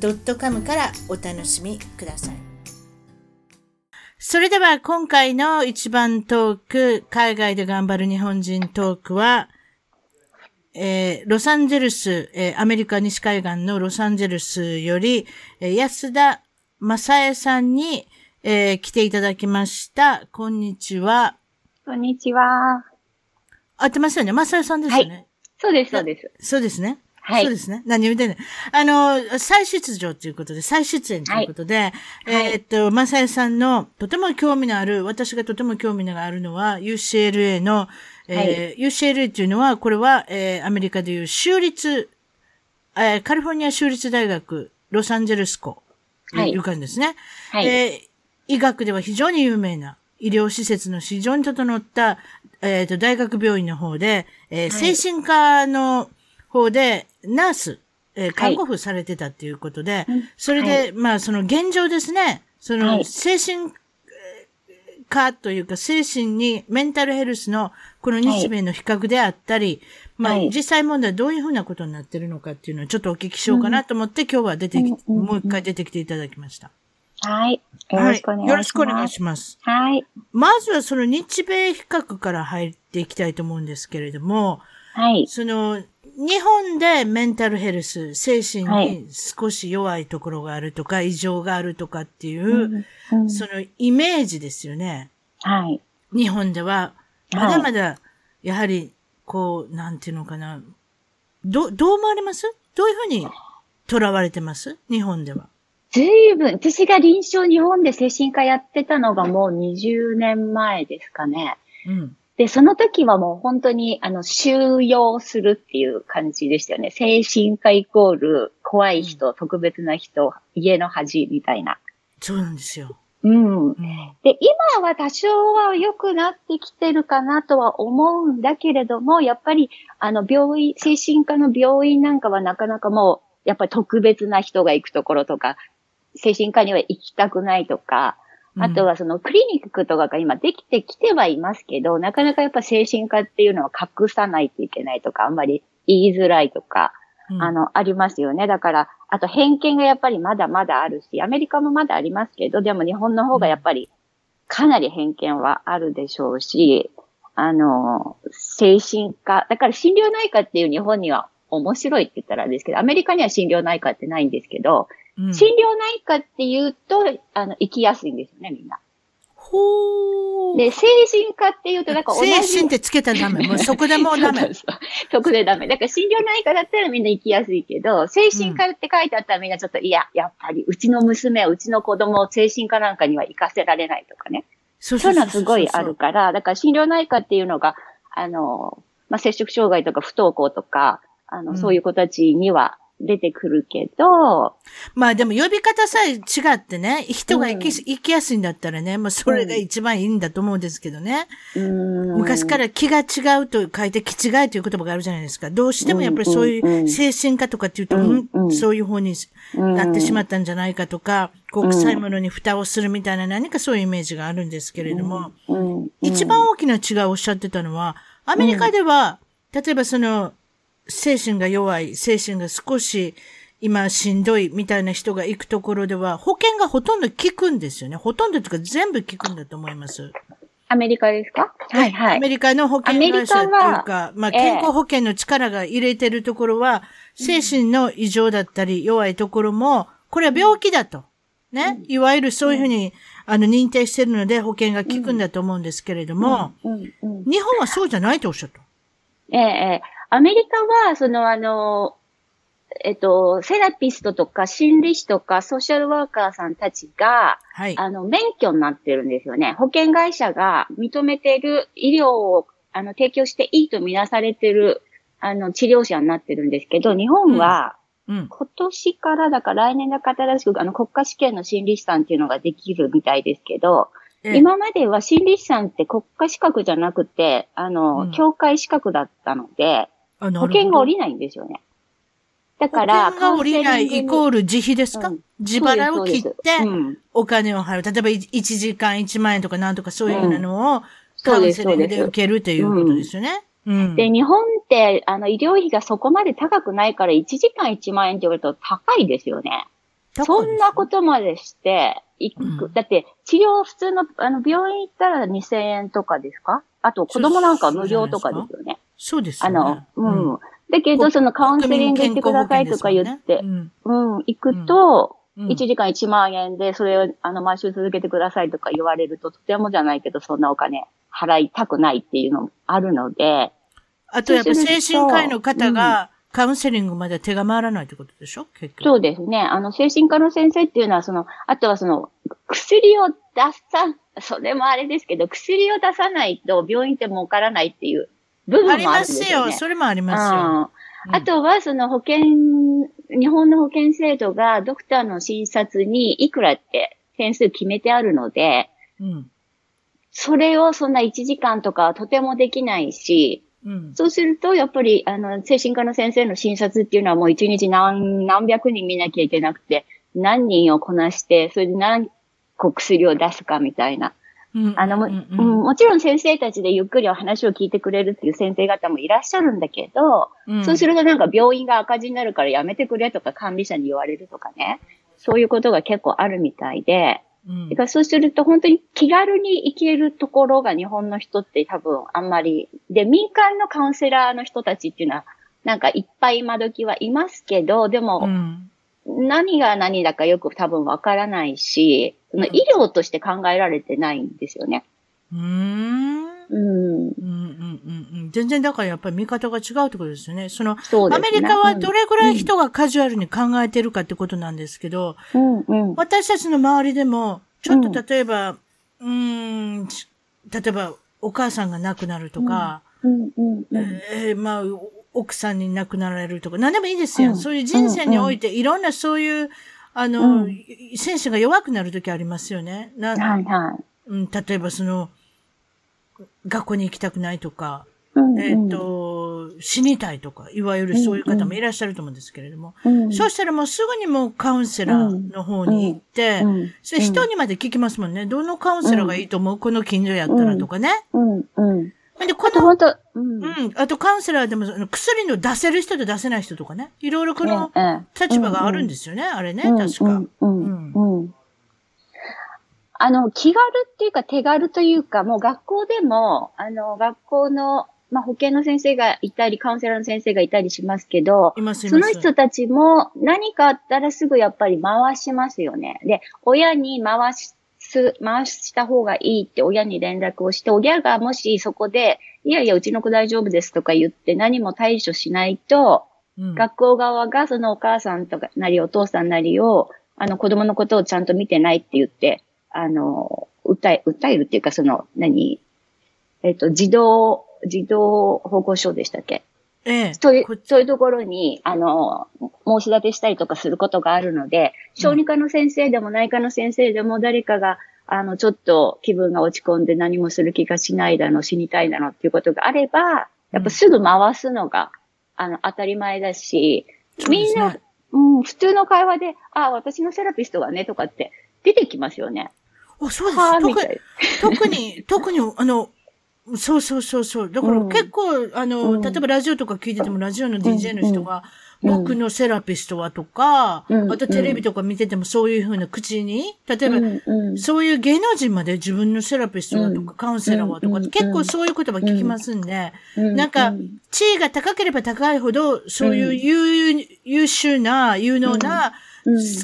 [0.00, 2.48] .com からお楽しみください
[4.20, 9.48] それでは今回の一番トーク、海外で頑張る日本人トークは、
[10.74, 15.26] えー、ロサンゼルス、えー、アメリカ西海岸のロサンゼルスより、
[15.60, 16.42] えー、安田
[16.80, 18.08] 正恵さんに、
[18.42, 20.26] えー、来ていただきました。
[20.30, 21.36] こんにちは。
[21.84, 22.84] こんにちは。
[23.76, 25.26] 合ってますよね正恵さんですよね、はい、
[25.58, 26.32] そうです、そうです。
[26.40, 26.98] そうですね。
[27.28, 27.44] はい。
[27.44, 27.82] そうですね。
[27.84, 28.38] 何言うてんね
[28.72, 31.92] あの、再出場ということで、再出演ということで、はい、
[32.26, 37.86] えー、っと、まさやさんのとても興味のある、私がとても興味のあるのは、UCLA の、
[38.28, 42.08] えー、はい、UCLA というのは、これは、えー、アメリカでいう州立、
[42.96, 45.82] えー、カリフォルニア州立大学、ロサンゼルス校
[46.30, 47.14] という感じですね。
[47.50, 47.66] はい。
[47.66, 52.18] えー、医学では非常に有名な、医療施設の非常に整った、
[52.62, 56.10] えっ、ー、と、大学病院の方で、えー、精神科の
[56.48, 57.80] 方で、ナース、
[58.14, 63.72] えー、看護婦されてたっていうことで、はい、それで、はい、まあ、その現状ですね、その、精神
[65.08, 69.80] 科というか、精神にメンタルヘルスのこの日米の比較であったり、
[70.16, 76.70] まあ、実際問題どういうふうなことになってるのかっていうのをちょっとお聞きしようかなと思って、今日は出てき、もう一回出てきていただきました。
[77.20, 77.60] はい。
[77.90, 78.44] よろしくお願いします。
[78.44, 79.58] はい、よろしくお願いします。
[79.62, 80.06] はい。
[80.32, 84.60] まずはその日米比較から入っていきたいと思うんですけれども、
[84.94, 85.26] はい。
[85.28, 85.82] その、
[86.20, 95.10] 日本でメンタルヘルス、精神に少し弱いところがあるとか、はい、異常があるとかっていう、うんうん、そのイメージですよね。
[95.42, 95.80] はい。
[96.12, 96.94] 日本では、
[97.32, 98.00] まだまだ、
[98.42, 98.92] やはり、
[99.26, 100.60] こう、なんていうのかな。
[101.44, 102.52] ど、どう思われます？
[102.74, 103.28] どういうふうに
[103.88, 104.76] 囚われてます？
[104.90, 105.48] 日本では。
[105.92, 111.56] ずいぶん、私が臨床日本で精神科やってたのがもう20年前ですかね。
[111.86, 112.16] うん。
[112.38, 116.90] で、その時はもう本当に、あの、収容するっていう感じでしたよね。
[116.92, 121.80] 精神科イコール、怖い人、うん、特別な人、家の恥みたいな。
[122.20, 122.96] そうなんですよ。
[123.24, 123.74] うん。
[124.22, 135.56] で、今は多少は良くなってきてるかなとは思うんだけれども、やっぱり、あの、病院、精神科の病院なんかはなかなかもう、やっぱり特別な人が行くところとか、
[136.14, 138.16] 精神科には行きたくないとか、
[138.60, 146.92] あとはそのクリニックとかが今できてきてはいますけど、なかなかやっぱ精神科っていうのは隠さないといけないとか、あんまり言いづらいとか、
[147.30, 148.46] うん、あの、ありますよね。
[148.46, 153.88] だから、あと偏見がやっぱりまだまだあるし、アメリカもまだありますけど、でも日本の方がやっぱり
[154.46, 156.90] かなり偏見はあるでしょうし、
[157.34, 164.88] あの、精神科、だから心療内科っていう日本には面白いって言ったらあれですけど、アメリカには心療内科ってないんですけど、
[165.18, 168.78] うん、心療内科って言うと、あの、行きやすいんですよね、みんな。
[169.34, 170.58] ほー。
[170.58, 172.32] で、精神科って言うと、なんか同じ。
[172.44, 173.46] 精神ってつけたらダメ。
[173.46, 174.40] もうそこでもうダメ。
[174.42, 174.78] そうそう
[175.10, 175.66] そこでダメ。
[175.66, 184.44] だから心療内科だったらみんな行きやすいけど、精神科って書いてあったらみんなちょっと、いや、やっぱり、うちの娘、うちの子供を精神科なんかには行かせられないとかね。
[184.80, 187.74] そうそういうのはすごいあるから、だから心療内科っていうのが、
[188.14, 194.56] あの、まあ、摂食障害とか不登校とか、あの、うん、そういう子たちには、出てくるけど。
[194.94, 201.28] まあでも呼び方さえ違ってね、人が行き,、行きやすいんだったらね、まあそれが一番いいんだと思うんですけどね。
[201.54, 205.50] うん、昔から気が違うと書いて気違いという言葉があるじゃないですか。
[205.50, 209.14] どうしてもやっぱりそういう精神科とかっていうと、うんうん、そういう方に
[209.54, 215.32] なってしまったんじゃないかとか、国際ものに蓋をするみたいな何かそういうイメージがあるんですけれども、
[216.02, 219.18] 一番大きな違いをおっしゃってたのは、アメリカでは、
[219.52, 220.32] 例えばその、
[220.88, 223.14] 精神が弱い、精神が少し
[223.60, 227.96] 今しんどいみたいな人が行くところでは、保険がほとんど効くんですよね。
[227.96, 230.12] ほとんどというか全部効くんだと思います。
[230.70, 231.54] アメリカですか？
[231.70, 232.16] はいはい。
[232.18, 233.50] アメリカの保険会社っていう
[233.84, 236.82] か、まあ健康保険の力が入れてるところは、
[237.14, 241.04] 精神の異常だったり弱いところも、これは病気だと。
[241.52, 241.80] ね？
[241.88, 242.92] いわゆるそういうふうに、
[243.24, 248.60] あの、認定してるので保険が効くんだと思うんですけれども、日本はそうじゃないとおっしゃった。
[249.32, 251.96] ええ、アメリカは、そのあの、
[252.84, 259.54] えっと、セラピストとか心理師とかソーシャルワーカーさんたちが、はい、あの、免許になってるんですよね。
[259.58, 264.82] 保険会社が認めている医療を、あの、提供していいとみなされてる、
[265.20, 267.76] あの、治療者になってるんですけど、日本は、
[268.06, 273.88] 今年からだから来年だから新しく、あの、国家試験の心理師さんっていうのができるみたいですけど、
[274.24, 279.88] 今までは心理師さんって国家資格じゃなくて、あの、うん、教会資格だったので、
[280.20, 281.60] 保険が下りないんですよね。
[282.58, 286.32] だから、保険が下りないイコール自費ですか、うん、自腹を切って、
[287.14, 287.82] お金を払う。
[287.82, 290.82] 例えば1時間1万円とかなんとかそういうのを、
[291.22, 293.44] カウンセリングで受けるっていうことですよね。
[293.96, 299.66] で、日本って、あの、医療費がそこまで高くないから、1時間1万円って言われると高いですよね。
[300.14, 306.62] そんなことまでして、行く、うん、だって、治療普通の、あの、病院行ったら2000円とかですか？
[306.82, 308.78] あと、子供なんか無料とかですよね。
[308.98, 309.58] そうですよね。
[309.58, 310.38] あの、うん。
[310.70, 320.84] だけど、そのカウンセリング行ってくださいとか言って、うん、うん、行くと、1時間1万円で、それを、あの、毎週続けてくださいとか言われると、とてもじゃないけど、そんなお金
[321.14, 323.52] 払いたくないっていうのもあるので。
[324.08, 328.46] あと、やっぱ精神科医の方が、カウンセリングまで手が回らないってことでしょ？
[328.58, 328.84] 結局。
[328.84, 329.38] そうですね。
[329.38, 332.10] あの、精神科の先生っていうのは、その、あとはその、
[332.48, 333.14] 薬を出
[333.70, 338.08] さ、それもあれですけど、薬を出さないと病院って儲からないっていう
[338.48, 339.34] 部分もあるんですよ、ね。
[339.34, 339.58] ありますよ。
[339.58, 340.70] それもありますよ。
[341.06, 342.18] うん、あとは、その保険、
[343.10, 349.30] 日本の保険制度がドクターの診察にいくらって点数決めてあるので、うん、
[350.10, 359.84] それをそんな1時間とかとてもできないし、うん、そうすると、やっぱり、あの、精神科の先生の診察っていうのはもう一日何、何百人見なきゃいけなくて、
[360.14, 362.08] 何人をこなして、それで何
[362.56, 364.14] 個薬を出すかみたいな。
[364.76, 374.80] あの、うんうん、もちろん先生たちでゆっくりお話を聞いてくれるっていう先生方もいらっしゃるんだけど、うん、そうするとなんか病院が赤字になるからやめてくれとか管理者に言われるとかね、
[375.16, 385.24] そういうことが結構あるみたいで、うん、だからそうすると本当に気軽に行けるところが日本の人って多分あんまり、で、民間のカウンセラーの人たちっていうのは、
[385.64, 388.28] なんかいっぱい今時はいますけど、でも、
[389.08, 394.84] 何が何だかよく多分わからないし、その医療として考えられてないんですよね。
[395.32, 396.24] うん。
[396.50, 396.58] うん。
[396.58, 400.48] うんうんうん全然だからやっぱり見方が違うってことですよね。
[400.50, 408.56] その、そね、アメリカはどれぐらい人がカジュアルに考えてるかってことなんですけど、うんうん、私たちの周りでも、ちょっと例えば、
[409.00, 409.88] うん、ん、
[410.50, 414.62] 例えばお母さんが亡くなるとか、うんうんうん、えー、まあ、
[415.18, 417.30] 奥さんに亡くなられるとか、何でもいいですよ。
[417.30, 419.50] うん、そういう人生において、いろんなそういう、
[419.94, 420.64] あの、うん、
[420.96, 422.92] 選手が弱くなるときありますよね。
[422.96, 423.84] なはいはい。
[424.06, 425.10] うん、例えばその、
[426.46, 438.26] 学校に行きたくないとか、うんうん、えっ、ー、と、死にたいとか、いわゆるそういう方もいらっしゃると思うんですけれども、うんうん、そうしたらもうすぐにもうカウンセラーの方に行って、うんうん、それ人にまで聞きますもんね。
[438.26, 440.90] どのカウンセラーがいいと思うこの近所やったらとかね。
[441.12, 441.92] うんうん
[442.26, 442.76] で、この、
[443.14, 443.72] うん、うん。
[443.76, 446.92] あとカウンセラーでも、薬の出せる人と出せない人とかね。
[447.00, 447.70] いろいろこの
[448.18, 450.22] 立場があるんですよね、あれね、確か。
[450.40, 451.34] うん、うん。
[453.00, 466.00] あの、気軽っていうか手軽というか、もう学校でも、あの、学校の、まあ、保健の先生がいたり、カウンセラーの先生がいたりしますけど、いますその人たちも何かあったらすぐやっぱり回しますよね。
[466.04, 467.54] で、親に回し
[467.88, 476.04] す、回した方がいいって親に連絡をして、親がもしそこで、いやいや、うちの子大丈夫ですとか言って何も対処しないと、
[476.38, 485.60] うん、学校側がそのお母さんとかなりお父さんなりを、あの子供のことをちゃんと見てないって言って、あの、訴え、訴えるっていうか、その、何？
[486.42, 489.42] えっ、と、児童、児童保護所でしたっけ？
[489.88, 490.14] ええ。
[490.14, 492.28] そういう、そういうところに、あの、
[492.66, 504.90] 申し立てしたりとかすることがあるので、小児科の先生でも内科の先生でも誰かが、あの、ちょっと気分が落ち込んで何もする気がしないだの、死にたいだのっていうことがあれば、やっぱすぐ回すのが、
[505.36, 506.86] あの、当たり前だし、
[507.28, 507.76] みんな、
[508.12, 511.32] うん、普通の会話で、あ、私のセラピストがね、とかって
[511.64, 512.50] 出てきますよね。
[513.00, 514.40] あ、そうです。
[514.40, 515.90] 特に、特に、あの、
[516.56, 517.50] そうそうそうそう。
[517.50, 521.42] だから結構、あの、例えばラジオとか聞いてても、ラジオの DJ の人が、
[521.80, 526.96] 僕のセラピストはとか、あとテレビとか見ててもそういうふうな口に、例えば、
[527.58, 532.92] そういう芸能人まで自分のセラピストはとか、カウンセラーはとか、結構そういう言葉聞きますんで、
[533.36, 533.72] なんか、
[534.10, 536.34] 地位が高ければ高いほど、そういう
[537.24, 538.92] 優秀な、有能な、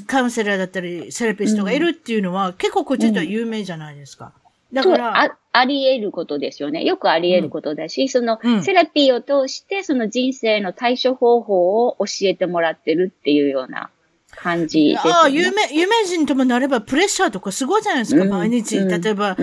[0.07, 4.33] カウンセラーだったり、セラピストがいるっていうのは、結構こっちでは有名じゃないですか。
[4.75, 6.83] だから、ああり得ることですよね。
[6.85, 13.90] よくあり得ることだし、うん、その、うん、セラピーを通して、その人生の対処方法を教えてもらってるっていうような
[14.33, 15.12] 感じです、ね。
[15.12, 18.76] ああ、有名、有名人ともなればプレッシャーとかすごいじゃないですか、うん、毎日。
[18.78, 19.37] 例えば、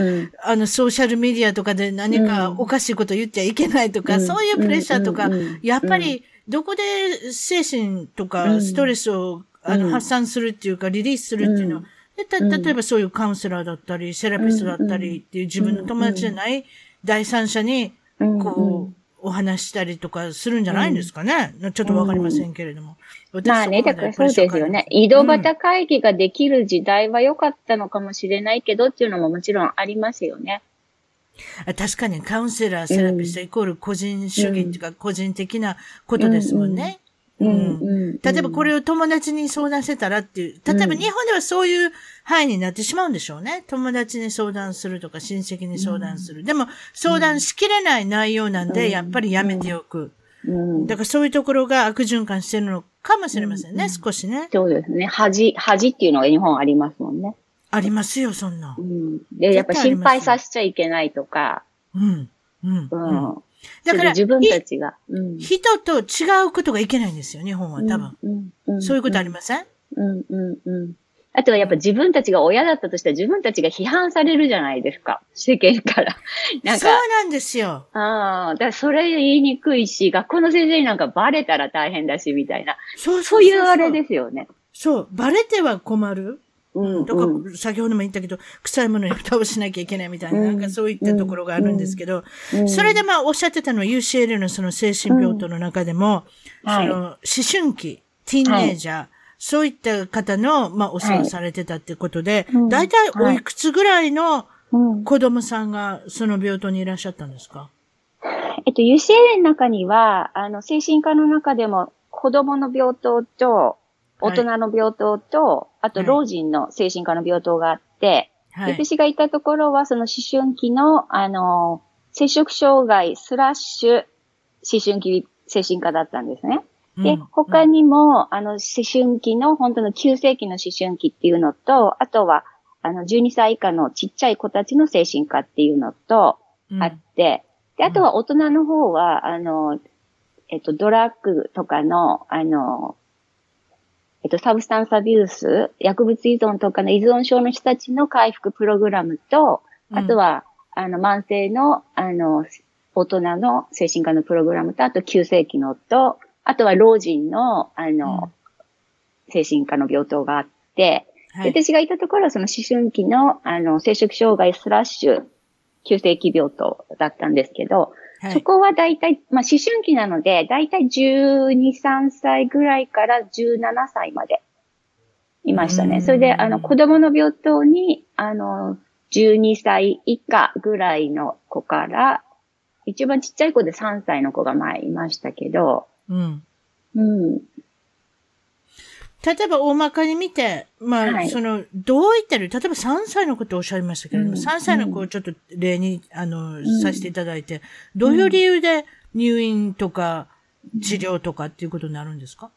[0.43, 5.29] あの、ソーシャルメディアとかで何かおかしいこと言っちゃいけないとか、そういうプレッシャーとか、
[5.61, 8.61] やっぱり、どこで精神とうかん。
[8.61, 9.91] ストレスを、あのうん。
[9.91, 11.83] 発散するっていうか、リリースするっていうのは、
[12.25, 16.65] で例えばそういうカウンセラーだったり、セラピストだったりっていう自分の友達じゃない
[17.03, 22.97] 第三者に、うんこう、お話ししたりとかするんじゃないんですかね、ちょっとわかりませんけれども。
[23.33, 24.85] 私まあね、だからそうですよね。
[24.89, 30.61] 井戸端会議ができる時代は良かったのかもしれないけどっていうのももちろんありますよね。
[31.65, 36.99] あ確かにカウンセラー、セラピストイコール個人主義っていうか、個人的なことですもんね。
[37.45, 41.91] うんうん例えばこれを友達に相談してたらっていう、例えば日本ではそういう
[42.23, 43.63] 範囲になってしまうんでしょうね。
[43.67, 46.43] 友達に相談するとか親戚に相談する。
[46.43, 50.11] でも相談しきれない内容なんで、やっぱりやめておく。
[50.45, 54.49] うんだからそういうところが悪循環してるのかもしれませんね、少しね。
[54.51, 55.05] そうですね。
[55.05, 57.35] 恥、恥っていうのが日本ありますもんね。
[57.69, 58.81] ありますよ、そんなう。
[58.81, 59.19] ん。
[59.31, 61.63] で、やっぱ心配させちゃいけないとか、
[61.95, 62.29] うん。
[62.63, 62.77] うん。
[62.77, 63.43] ううんん。
[63.85, 64.95] だから、自分たちが。
[65.09, 65.37] うん。
[65.37, 66.03] 人と違
[66.47, 68.17] うことがいけないんですよ、日本は多分。
[68.23, 68.49] うん。
[68.67, 68.81] うん。
[68.81, 69.65] そういうことありません？
[69.95, 70.93] うんうんうん。
[71.33, 75.21] あとはやっぱ自分たちが親だったとしたら自分たちが批判されるじゃないですか。
[75.33, 76.17] 世間から。
[76.63, 77.87] なんそうか、なんですよ。
[77.93, 82.75] ああ、だからそれ言いにくいし、学校の先生になんかバレたら大変だし、みたいな。
[82.97, 84.47] そうそういうあれですよね。
[84.73, 85.07] そう。
[85.11, 86.41] バレては困る。
[86.73, 87.05] うん。
[87.05, 87.57] とか、うん。
[87.57, 90.45] 先ほども言ったけど、臭いものに蓋をしなきゃいけないみたいな、うん。
[90.47, 92.23] なんかそういったところがあるんですけど、
[92.53, 92.69] うん。
[92.69, 96.23] それでまあおっしゃってたのは UCL のその精神病棟の中でも、
[96.63, 97.17] その思
[97.51, 99.05] 春期、ティーンネイジャー、
[99.37, 102.69] そういった方の、まあ、お世話されてたってことで、うん。
[102.69, 105.03] 大体おいくつぐらいのうん。
[105.03, 107.69] 子供さんがその病棟にいらっしゃったんですか？
[108.65, 113.79] えっと、UCLA の中には、あの、精神科の中でも、子供の病棟と、
[114.21, 118.73] 大人の病棟と、あと、はい老人の精神科の病棟があって、はい。
[118.73, 124.03] 私がいたところは、その思春期の、あの、摂食障害スラッシュ
[124.63, 126.61] 思春期精神科だったんですね。
[126.97, 127.27] で、うん。
[127.31, 132.43] 他にも、あの、思春期の、本当の急性期の思春期っていうのと、あとは、
[132.81, 136.83] あの、12歳以下のちっちゃい子たちの精神科っていうのと、うん。
[136.83, 137.43] あって、
[137.77, 139.79] で、あとは大人の方は、あの、
[140.49, 142.97] えっと、ドラッグとかの、あの、
[144.23, 149.61] えっと、サブスタンスアビュース、薬物依存とかの依存症の人たちの回復プログラムと、
[149.91, 152.45] あとは、あの、慢性の、あの、
[152.93, 158.31] 大人の精神科のプログラムと、あと急性期のと、あとは老人の、あの、
[159.29, 161.53] 精神科の病棟があって、はい。
[161.53, 165.23] で私がいたところはその思春期の、あの、生殖障害スラッシュ、
[165.83, 174.43] 急性期病棟だったんですけど、はいそこはだいたい、まあ、思春期なので、だいたい12、3歳ぐらいから17歳まで
[175.43, 175.97] いましたね。
[175.97, 178.77] うんそれで、あの、子供の病棟に、あの、
[179.11, 182.23] 12歳以下ぐらいの子から、
[182.85, 186.43] 一番ちっちゃい子で3歳の子が前いましたけど、うん。
[186.95, 187.41] うん。
[189.23, 191.29] 例えば大まかに見て、まあ、はい。
[191.29, 194.43] その、どういったら、例えば3歳の子っておっしゃいましたけれども、うん。
[194.43, 196.81] 3歳の子をちょっと例に、あの、ん。
[196.81, 197.61] させていただいて、
[197.95, 200.27] どういう理由で入院とか
[200.81, 202.49] 治療とかっていうことになるんですか？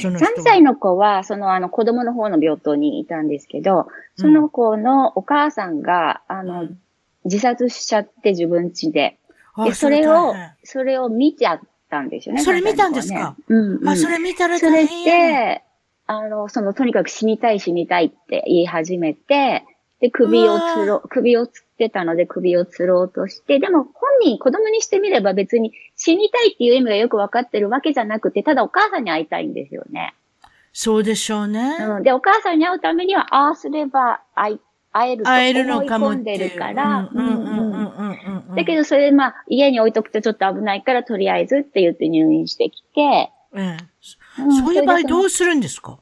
[0.00, 0.32] その人は。
[0.32, 6.78] 3歳の子は、その、あの、子供の方の病棟にいたんですけど、その子のお母さんが、あの、うん。
[7.24, 9.18] 自殺しちゃって自分家で。
[9.54, 10.34] あで、それを
[10.64, 11.60] それを見ちゃっ
[11.90, 12.42] たんですよね。
[12.42, 13.36] それ見たんですか？3歳の子はね。
[13.48, 13.88] うん、うん。
[13.88, 15.62] あ、それ見たらそれ大変やね。
[15.62, 15.62] で、
[16.08, 19.64] あの、その、とにかく死にたい死にたいって言い始めて、
[20.00, 30.14] で、首をつろ、首をつってたので首をつろうとして、でも本人、子供にしてみれば別に死にたいっていう意味がよくわかってるわけじゃなくて、ただお母さんに会いたいんですよね。
[30.72, 31.76] そうでしょうね。
[31.78, 32.02] うん。
[32.02, 34.60] で、お母さんに会うためには、ああすれば会い、
[34.92, 36.38] 会えると会えるの思いかも込んで。
[36.38, 38.54] るから、うんうんうんうんうんうんうん。
[38.54, 43.76] だけど、それでまあ、家に置いとくとちょっと危ないから、とりあえずって言って入院してきて、え
[44.40, 45.98] え、んそういう場合どううするんですか？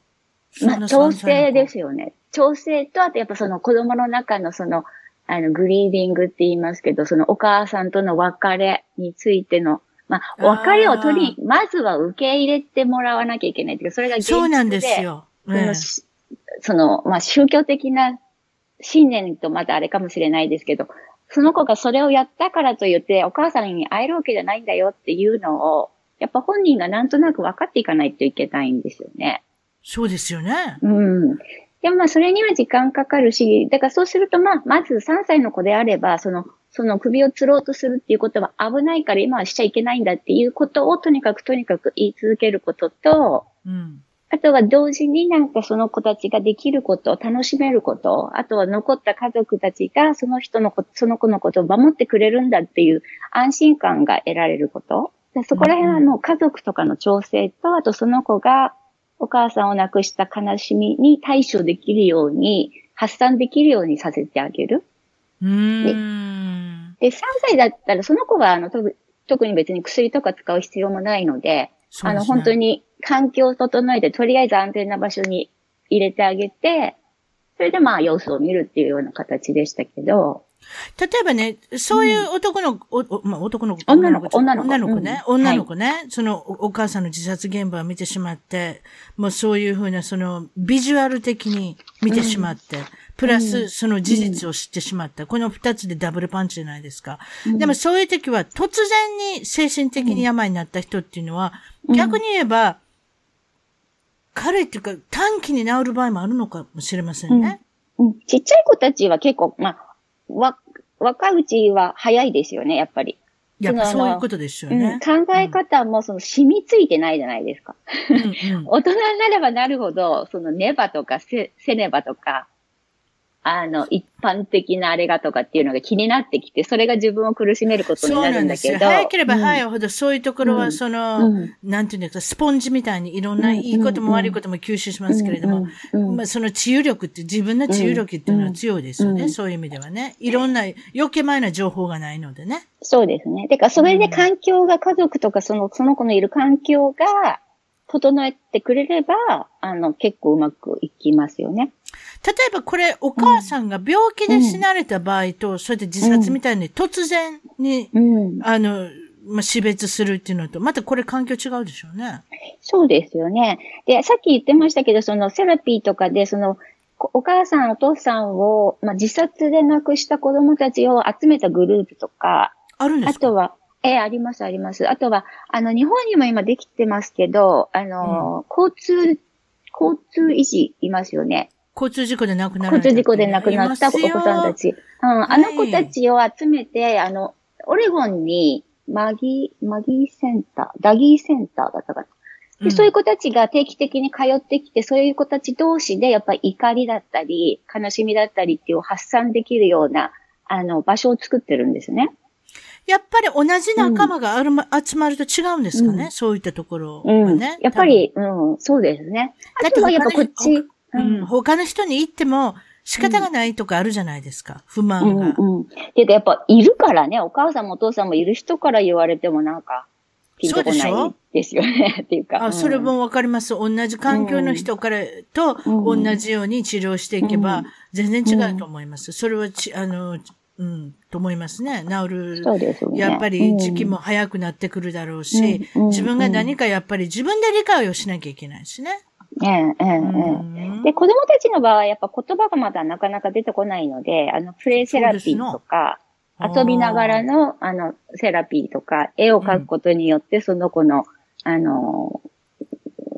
[0.61, 1.67] まあ、調整でよ。
[1.67, 2.13] すよね。
[2.31, 4.83] 調整と、あとやっぱその子供の中のその、
[5.25, 14.39] あの、グリーディングって言いますけど、そのお母さんとの別れについての、まあ、別れを取り、まずは受け入れてもらわなきゃいけないっていうか、それが現実で。
[14.41, 15.25] そうなんですよ。
[15.45, 16.03] そええのし、
[16.61, 18.19] その、まあ、宗教的な
[18.79, 20.87] 信念とまたあれかもしれないですけど、
[21.29, 29.43] その子がそれをやったからと言って、お母さんに会えるわけじゃないんだよっていうのを、やっぱ本人がなんとなく分かっていかないといけないんですよね。
[29.83, 30.77] そうですよね。
[30.81, 31.37] うん。
[31.81, 44.03] でもまあ、それには時間かかるし、だからそうするとまあ、まず3歳の子であれば、その、その首を吊ろうとするっていうことは危ないから今はしちゃいけないんだっていうことをとにかくとにかく言い続けることと、うん。
[44.29, 55.13] あとは同時になんかその子たちができることを楽しめること、あとは残った家族たちがその人のこその子のことを守ってくれるんだっていう安心感が得られること。
[55.33, 58.73] でそこら辺はもう家族とかの調整と、あとその子が
[59.19, 64.83] お母さんを亡くした悲しみに対処できるように、発散できるようにさせてあげる。
[65.41, 66.95] うん。
[66.99, 68.95] で、3歳だったらその子はあの特
[69.27, 71.71] 特に別に薬とか使う必要もないので、
[72.03, 72.57] あの本当に。
[72.57, 75.51] に環境を整えて、とりあえず安全な場所に
[75.89, 76.95] 入れてあげて、
[77.57, 80.43] それでまあ様子を見るっていうような形でしたけど、
[80.99, 85.35] 例えばね、そういう男の子、おおまあ、男の子、女の子女の子ね、うん。
[85.35, 88.81] 女の子ね、そのおお母さんの自殺現場を見てしまって、
[89.15, 92.79] もうそういうふうな、その、ビジュアル的に見てしまって、
[93.15, 95.25] プラス、その事実を知ってしまった。
[95.25, 97.19] この二つでダブルパンチじゃないですか。
[97.45, 101.53] でもそういう時は、突然に精神的に病になった人っていうのは、
[101.87, 101.95] うん。
[101.95, 102.77] 逆に言えば、
[104.33, 107.61] 彼っていうか、短期に治る場合もあるのかもしれませんね。
[107.97, 109.86] うん、ちっちゃい子たちは結構、まあ、
[110.29, 110.57] わ、
[110.99, 113.17] 若いうちは早いですよね、やっぱり。
[113.59, 114.99] やっぱそういうことですようんね。
[115.03, 117.75] 考え方もその染みついてないじゃないですか。
[118.09, 122.47] うんうん 大人になればなるほど、そのネバとかセセネバとか、
[123.43, 128.73] あの、一般的なあれがとかっていうのが気になってきて、それが自分を苦しめることにそうななんですよ。
[128.73, 128.91] るんだけど。
[128.91, 129.69] 早ければ早いい。
[129.69, 139.23] ほど、そういうところは、うんその、うんなんていうんですか、スポンジみたいにいろんないいことも悪いことも吸収しますけれども、うんうんまあ、その治癒力って、自分の治癒力っていうのは強いですよね。
[139.23, 140.15] うんそういう意味ではね。
[140.19, 140.61] いろんな
[140.95, 142.65] 余計前な情報がないのでね。
[142.81, 143.47] そうですね。
[143.47, 147.39] てか、それで環境が、家族とかその、その子のいる環境が、
[147.87, 151.71] 整えてくれれば、あの、結構うまくいきますよね。
[152.25, 158.39] 例えばこれ、お母さんが病気で死なれた場合と、そうやって自殺みたいに突然に、うん。
[158.43, 158.89] あの、
[159.25, 162.23] まあ、死別するっていうのと、またこれ環境違うでしょうね。
[162.61, 163.59] そうですよね。
[163.85, 166.57] で、さっき言ってましたけど、そのセラピーとかで、その、
[166.97, 173.27] こお母さん、お父さんを、まあ、自殺で亡くした子供たちを集めたグループとか、あるんですか？
[173.27, 174.89] あとは、ええあります、あります。
[174.89, 179.19] あとは、あの、日本にも今できてますけど、あの、交通、
[179.71, 181.49] 交通維持いますよね。
[181.75, 184.69] 交通事故で亡くなられた交通事故で亡くなったお子さんたち。
[184.69, 187.35] うん、あの子たちを集めて、あの、
[187.67, 192.07] オレゴンに、マギー、マギーセンター、ダギーセンターだったかな。
[192.61, 200.11] で、そういう子たちが定期的に通ってきて、そういう子たち同士で、やっぱり怒りだったり、悲しみだったりっていう発散できるような、
[200.45, 202.09] あの、場所を作ってるんですね。
[202.87, 207.23] やっぱり同じ仲間があるま、集まると違うんですかね、うんそういったところうん。
[207.25, 207.57] はね。
[207.61, 209.35] やっぱり、うん、そうですね。
[209.61, 215.35] だってあとはやっぱこっち、うん、他の人に言っても仕方がないとかあるじゃないですか、不うん満が。
[215.37, 215.67] うん。
[215.95, 219.85] で、やっぱいるからね、お母さんもお父さんもいる人から言われてもなんか、
[220.37, 220.95] ピンとこそうでしょ？
[220.95, 222.01] ないですよね。
[222.05, 222.45] っていうか。
[222.45, 223.49] あ、それうんもわかります。
[223.49, 224.99] 同じ環境の人から
[225.33, 229.11] とうん同じように治療していけばうん全然違うと思います。
[229.11, 230.17] それはち、あの、
[230.59, 231.85] うん、と思いますね。
[231.87, 232.43] 治る。
[232.43, 232.99] そうでね。
[232.99, 239.05] やっぱり時期も早くなってくるだろうし、うん自分が何かやっぱり自分で理解をしなきゃいけないしね。
[239.43, 239.85] ええ、え
[240.81, 245.99] え、で、子供たちの場合はやっぱ言葉がまだなかなか出てこないので、あの、プレイセラピーとか、
[246.39, 251.05] 遊びながらの、あの、セラピーとか、絵を描くことによって、その子の、
[251.43, 252.21] あの、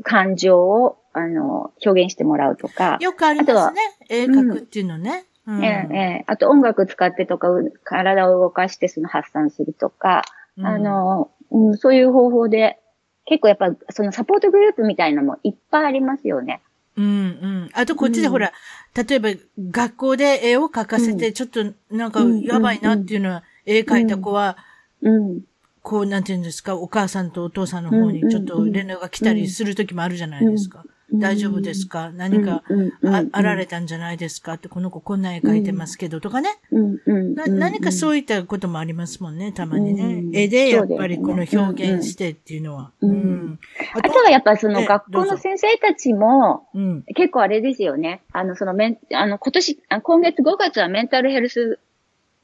[0.03, 3.81] 感情を、あの、表現してもらうとか、よくありますね。
[4.09, 5.25] 絵描くっていうのね。
[5.49, 10.21] うんええ、ええ、あと音楽使ってとか、う体を動かしてその発散するとか、
[10.57, 12.77] うんあの、うん、そういう方法で、
[13.25, 16.61] 結構やっぱ、そのサポートグループみたいなのもいっぱいありますよね。
[16.97, 17.69] うんうん。
[17.73, 18.51] あとこっちでほら、
[18.95, 19.29] 例えば
[19.71, 24.57] 学校で絵を描かせて、ちょっとなんかうんやばいなっていうのは、絵描いた子は、
[25.01, 25.41] うん。
[25.81, 30.83] こう、なんていうんですか、お母さんとお父さんの方にちょっと連絡が来たりする時もあるじゃないですか。
[31.11, 32.11] うん大丈夫ですか？
[32.11, 32.63] 何か
[33.03, 34.53] ああられたんじゃないですか？
[34.53, 36.49] って、この子こんな絵描いてますけどとかね。
[36.71, 40.31] うんうんなうん何かそういったこともありますもんね、たまにねう。
[40.31, 42.91] ん絵でやっぱりこの表現してっていうのは。
[43.01, 47.03] あとはやっぱそええの学校の先生たちも、うん。
[47.15, 48.21] 結構あれですよね。
[48.31, 51.79] あの、そのメン、あの、今年、あ今月5月はメンタルヘルス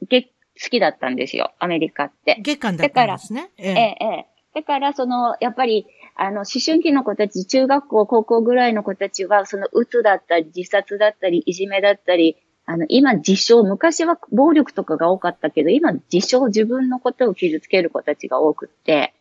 [0.10, 0.30] げ好
[0.72, 2.38] きだったんですよ、アメリカって。
[2.42, 3.52] 月間だったんですね。
[3.58, 4.26] えええ、ええ。
[4.56, 19.14] だから、その、やっぱり、あの、思春期の子たち、中学校、高校ぐらいの子たちは、その、うつだったり、自殺だったり、いじめだったり、あの、今、自傷、昔は暴力とかが多かったけど、今、自傷、自分のことを傷つける子たちが多くって、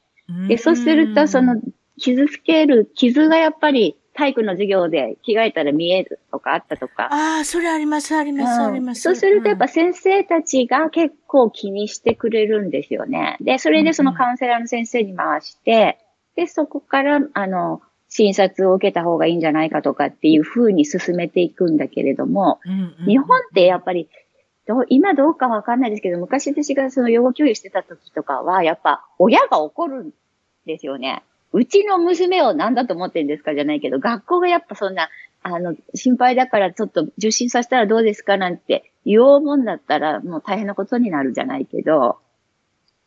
[0.48, 1.60] で、そうすると、その、
[1.98, 7.08] 傷つける、傷がやっぱり、体育の授業で着替えたら見えるとかあったとか。
[7.12, 9.00] ああ、それあります、あります、あります。
[9.02, 13.36] そうするとやっぱ先生たちが結構気にしてくれるんですよね。
[13.40, 15.98] で、それでそのカウンセラーの先生に回して、
[16.36, 24.08] で、そこから、あの、診察を受けた方がいいんじゃないかとかっていう風に進めていくんだけれども、うん、うんうん日本ってやっぱり、
[24.66, 30.14] どう今どうかわかんないですけど、昔私がその養護教諭してた時とかは、やっぱ親が怒る
[30.64, 31.22] ですよね。
[31.52, 35.08] うちの娘を何だと思ってるんですかじゃないけど、学校がやっぱそんな、
[35.42, 42.18] あの、心配だからちょっと受診させたらどうですかなんて言おうもんだったらもう大変なことになるじゃないけど、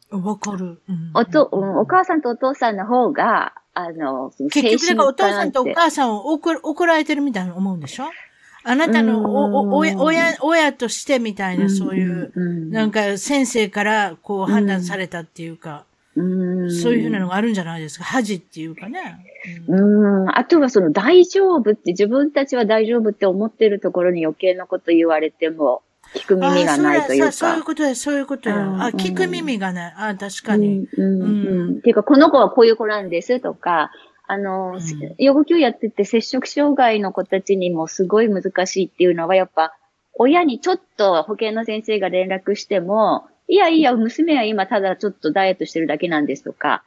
[0.09, 0.79] わかる。
[0.87, 8.05] うんおと、うんお母さんとお父さんの方が、あの、結局、だからお父さんとお母さんを怒怒られてるみたいに思うんでしょ？
[8.63, 16.23] あなたのおお親、親、親としてみたいな、そういう、うんなんか先生からこう判断されたっていうか、う
[16.67, 18.03] んそういうふうなのがあるんじゃないですか？
[18.05, 19.23] 恥っていうかね。
[19.67, 20.29] うん。
[20.29, 25.83] あとはその大丈夫って自分たちは大丈夫って思ってるところに余計なこと言われても
[26.15, 27.27] 聞く耳がないというか。
[27.27, 28.55] あそういうことや、そういうことや。
[28.55, 29.93] あ、うん聞く耳がない。
[29.97, 30.87] あ、確かに。
[30.97, 31.21] うん。
[31.21, 31.77] うん。
[31.77, 33.91] っていうか、この子はこういう子なんですとか、
[34.27, 39.73] あの、うん養護教やってて接触障害の子たちにもすごい難しいっていうのは、やっぱ、
[40.13, 46.83] 親にちょっと保健の先生が連絡しても、いやいや、娘は今ただちょっとダイエットしてるだけなんですとか、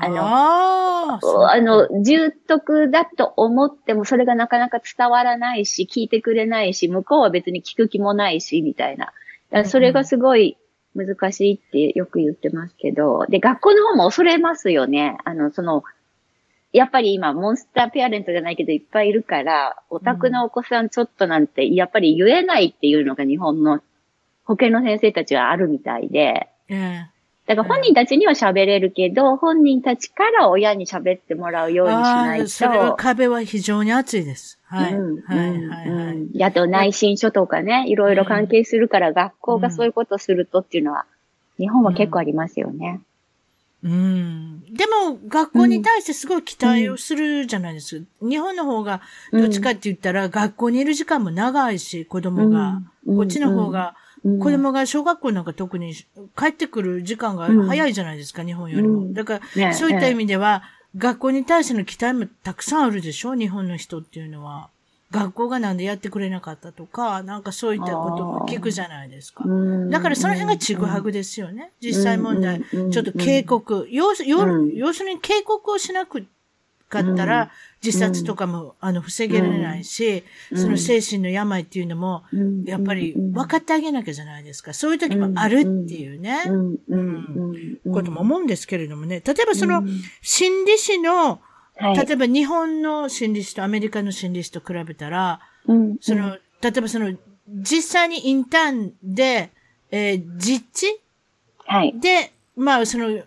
[0.00, 1.20] あのあ
[1.52, 9.12] あ、の、重篤だと思ってもそれがなかなか伝わらないし、聞いてくれないし、向こうは別に聞く気もないし、みたいな。
[9.64, 10.56] それがすごい
[10.94, 15.16] 難しいってよく言ってますけど、で、学校の方も恐れますよね。
[15.24, 15.82] あの、その、
[16.72, 23.80] やっぱり今、モンスターペアレントじゃないけどいっぱいいるから、オタクのお子さんちょっとなんて、やっぱり言えないっていうのが日本の
[24.44, 27.17] 保健の先生たちはあるみたいで、ええ
[27.48, 32.48] だから本人たちには喋れるけど、本人たちから親に喋ってもらうようにしないと。
[32.48, 34.58] それは壁は非常に厚いです。
[34.64, 34.92] はい。
[34.92, 41.06] うんはい、うんはい、あと内申書とかね、いろいろ関係するから、学校がそういうことするとっていうのは、
[41.56, 43.00] 日本は結構ありますよね。
[43.82, 44.62] うん。
[44.70, 48.06] でも、学校に対してすごい期待をするじゃないですか。
[48.20, 49.00] 日本の方が、
[49.32, 52.82] どっちかって言ったら、学校にいる時間も長いし、子供が。
[53.06, 55.94] うんこっちの方が、うん子供が小学校なんか特に
[56.36, 59.00] 帰ってくる時間が早いじゃないですか、日本よりも。
[59.00, 60.62] うんだかねら、そういった意味では、
[60.96, 64.68] 学校に対しての期待もたくさんあるでしょ日本の人っていうのは。
[65.10, 69.42] 学校がなんでやってくれなかったとか、なんかそういったことも聞くじゃないですか。
[69.46, 71.70] うんだからその辺がちぐはぐですよね。
[71.80, 72.62] 実際問題。
[72.72, 73.88] うんうんちょっと警告。
[73.90, 76.26] 要するに警告をしなく
[76.88, 77.50] かったら、
[77.84, 80.58] 自殺とかも、あの、防げられないし、うん。
[80.58, 82.64] その精神の病っていうのも、うん。
[82.64, 84.72] やっぱり分かってあげなきゃじゃないですか。
[84.72, 86.42] そういう時もあるっていうね、
[86.88, 87.78] うん。
[87.92, 89.22] ことも思うんですけれどもね。
[89.24, 91.40] 例えばそのうん、心理師の、
[91.76, 91.96] はい。
[91.96, 95.96] 例えば日本の心理師とアメリカの心理師と比べたら、うん。
[96.00, 97.16] その、例えばその、
[97.48, 99.50] 実際にインターンで、
[99.90, 101.00] えー実地
[101.64, 101.98] はい。
[102.00, 103.22] で、まあ、その、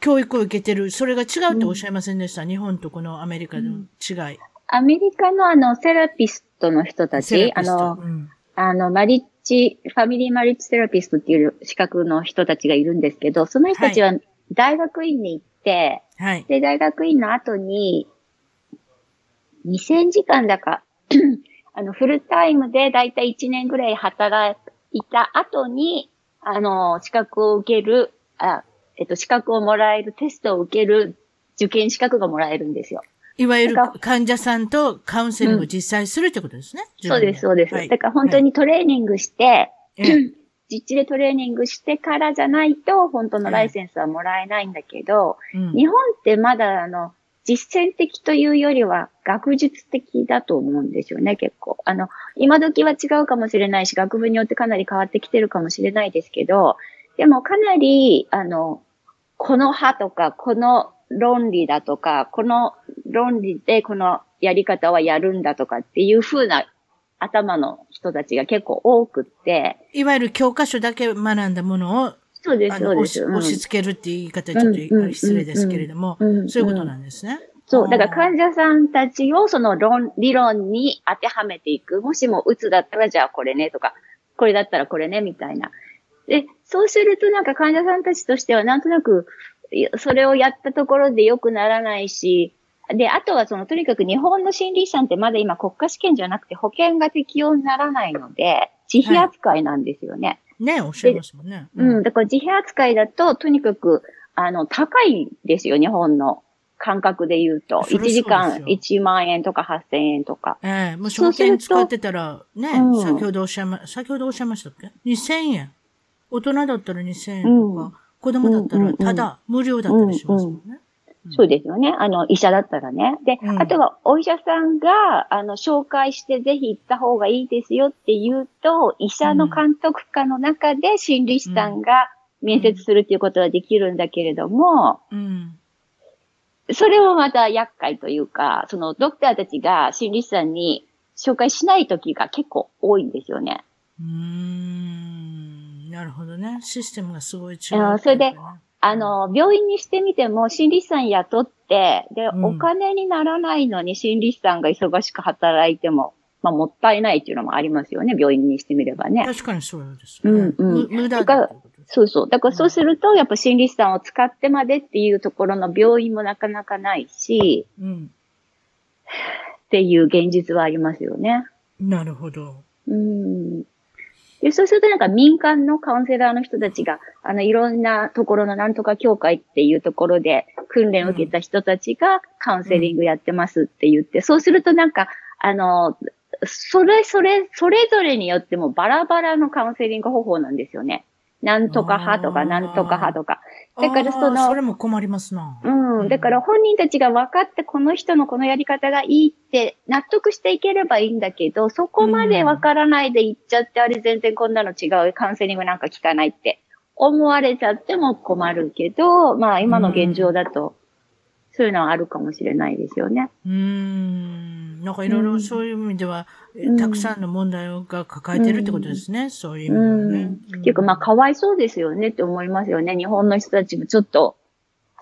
[0.00, 4.38] 教育を受けてる、それが違うっておっしゃいませんでした、日本とこのアメリカの違い。
[4.68, 8.30] アメリカのあの、セラピストの人たち、あの、うん。
[8.54, 14.12] あの、マリッジ、ファミリーマリッジセラピストっていう資格の人たちがいるんですけど、その人たちは
[14.52, 16.44] 大学院に行って、はい。
[16.48, 18.06] で、大学院の後に、
[19.66, 20.82] 2000時間だか、
[21.74, 24.58] あの、フルタイムでだいたい1年ぐらい働
[24.92, 28.64] いた後に、あの、資格を受ける、あ、
[28.98, 31.16] えっと、資格をもらえる、テストを受ける
[31.56, 33.02] 受験資格がもらえるんですよ。
[33.36, 36.82] いわゆる患者さんとカウンセリングを実際するってことですね。
[37.00, 37.74] そうです、そうです。
[37.74, 40.32] はいだから本当にトレーニングして、ええ
[40.70, 47.12] 実地でトレーニングしてからじゃないと、本当のライセンスはもらえないんだけど、うん日本ってまだあの、
[47.44, 51.78] 実践的というよりは学術的だと思うんですよね、結構。
[51.86, 56.76] あの、今時は違うかもしれないし、学部によってかなり変わってきてるかもしれないですけど、
[57.16, 58.82] でもかなり、あの、
[59.38, 62.74] この派とか、この論理だとか、この
[63.06, 66.66] 論理でこのやり方はやるんだとかっていう風な
[67.18, 73.24] 頭の人たちが結構多くって、いわゆる教科書だけ学んだものを、そうです、そうです。
[73.24, 77.40] 押し付けるっていう言い方はちょっと失礼ですけれども、そういうことなんですね。
[77.66, 82.00] そう、だから患者さんたちをその論、理論に当てはめていく。
[82.00, 83.94] もしもうつだったらじゃあこれねとか、
[84.36, 85.70] これだったらこれねみたいな。
[86.26, 89.26] で、そうするとなんか患者さんたちとしてはなんとなく、
[89.96, 92.54] それをやったところで良くならないし、
[92.94, 100.40] で、あとはその、とにかく日本の心理師さんってまだ今国家試験じゃなくて保険が適用にならないので、自費扱いなんですよね。
[100.60, 101.68] ね、おっしゃいますもんね。
[101.76, 104.02] うん、だから自費扱いだと、とにかく、
[104.34, 106.42] あの、高いんですよ、日本の
[106.76, 107.80] 感覚で言うと。
[107.80, 110.58] 1そりゃそうですよ時間1万円とか8000円とか。
[110.62, 115.72] ええもう証券使ってたら、ね、うん先ほどおっしゃいま、先ほどおっしゃいましたっけ ?2000 円。
[116.30, 120.60] 大人だったら2000円とうんか、子供だったらただ、無料だったりしますもんね。
[120.66, 120.78] うん
[121.30, 121.94] そうですよね。
[121.98, 123.18] あの、医者だったらね。
[123.24, 132.10] で、うんあとはお医者さんが、あの、紹介してぜひ行った方がいいですよって言うと、医者の監督下の中で心理師さんが
[132.40, 135.58] 面接するっていうことはできるんだけれども、うん。
[136.72, 140.86] それもまた厄介というか、そのドクターたちが心理師さんに
[141.16, 143.64] 紹介しない時が結構多いんですよね。
[144.00, 145.17] うーん。
[145.90, 146.58] なるほどね。
[146.62, 148.34] システムがすごい違う、うんそれで、
[148.80, 159.24] あの、病院にしてみても心理師さん雇って、で、うんお金にならないのに心理師さんが忙しく働いても、まあ、もったいないっていうのもありますよね、病院にしてみればね。
[159.26, 160.54] 確かにそうですよね。
[160.56, 161.50] うんうんむ無駄だ。
[161.86, 162.28] そうそう。
[162.28, 168.10] だからそうすると、やっぱ心理師さんを使ってまでっていうところの病院もなかなかないし、うん。
[169.66, 171.44] っていう現実はありますよね。
[171.80, 172.62] なるほど。
[172.86, 173.64] うん。
[174.42, 185.96] で、そうするとなんか民間のカウンセラーの人たちが、あの、いろんなところのなんとか協会っていうところで訓練を受けた人たちがカウンセリングやってますって言って、そうするとなんか、あの、
[186.44, 191.04] それそれ、それぞれによってもバラバラのカウンセリング方法なんですよね。
[191.42, 193.40] なんとか派とか、なんとか派とか。
[193.80, 195.60] だからそのそれも困りますな。
[195.62, 196.08] うん。
[196.08, 206.62] だから本人たちが分かってこの人のこのやり方がいいって納得していければいいんだけど、そこまで分からないで言っちゃって、あれ全然こんなの違う、カウンセリングなんか聞かないって
[206.96, 210.74] 思われちゃっても困るけど、まあ今の現状だと、
[211.58, 213.30] そういうのはあるかもしれないですよね。
[213.44, 214.84] うーん。
[214.84, 219.28] なんかいろいろそういう意味では、えうんたくさんの問題が抱えてるってことですね。
[219.28, 220.24] そういう意味うではね。
[220.26, 220.34] ん。
[220.34, 222.96] っていうかまあかわいそうですよねって思いますよね。
[222.96, 224.36] 日本の人たちもちょっと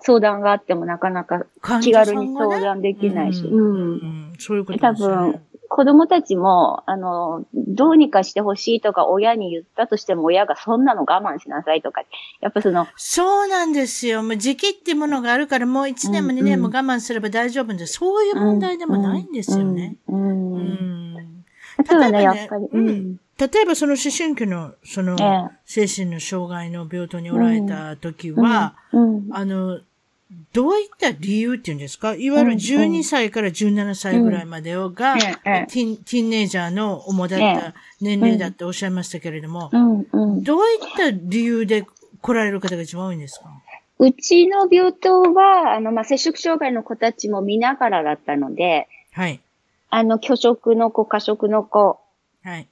[0.01, 3.43] 相談があってもなかなか患気軽に相談できないし。
[3.43, 12.01] うんうんうんそういうこと多ですよね分。、子供たちも、あの、どうにかしてほしいとか親に言ったとしても親がそんなの我慢しなさいとか、
[12.41, 14.23] やっぱその、そうなんですよ。
[14.23, 19.97] もう時期っていうものがあるから、もう1年も2年も我慢すれば大丈夫で、そういう問題でもないんですよね。
[20.07, 20.53] うん。
[20.53, 21.13] ううん。
[21.15, 21.21] 例
[21.91, 22.67] えばねやっぱり。
[22.71, 29.27] うん例えばその思春期の、そのええ、精神の障害の病棟におられた時は、うん。
[29.31, 29.79] あの、
[30.53, 32.13] どういった理由っていうんですか？
[32.15, 39.69] いわゆるうん12歳から17歳ぐらいまでをが、ティンティーンネイジャーの主だった年齢だっておっしゃいましたけれども。
[39.71, 41.85] どういった理由で
[42.21, 43.45] 来られる方が一番多いんですか？
[43.99, 49.39] うちの病棟は、あの、まあ、摂食障害の子たちも見ながらだったので、はい。
[49.89, 51.99] あの、拒食の子、過食の子、
[52.43, 52.67] はい。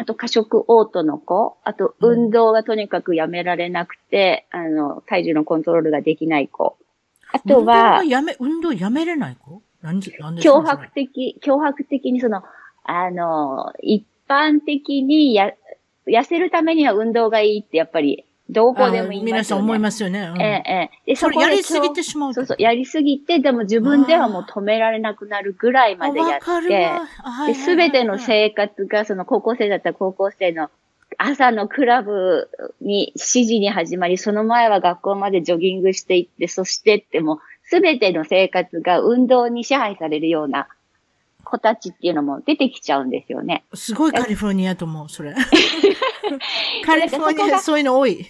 [0.00, 6.78] あと過食嘔吐の子、あと運動がとにかくやめられなくて、あの、体重のコントロールができない子。
[7.32, 7.72] あと運動
[8.04, 9.60] やめ、運動やめれない子？
[9.82, 12.44] なんで、なんで脅迫的、脅迫的にその、
[12.84, 15.50] あの、一般的にや、
[16.06, 19.32] 痩せるためには運動がいいってやっぱり、どこでも言いますよね。
[19.32, 20.20] 皆さん思いますよね。
[20.20, 21.12] うんええ、ええ。
[21.12, 30.70] で、それこでやりすぎてしまうそうそう、やりすぎて、でも自分ではもう止められなくなるぐらいまでやって、すべての生活が、その高校生だったら高校生の
[31.18, 32.48] 朝のクラブ
[32.80, 40.68] に7時に始まり、その前は学校までジョギングしていって、そしてっても、すべての生活が運動に支配されるような
[41.48, 43.64] 子たちっていうのも出てきちゃうんですよね。
[43.74, 45.34] すごいカリフォルニアと思う、それ。
[46.84, 48.26] カリフォルニアそういうの多い。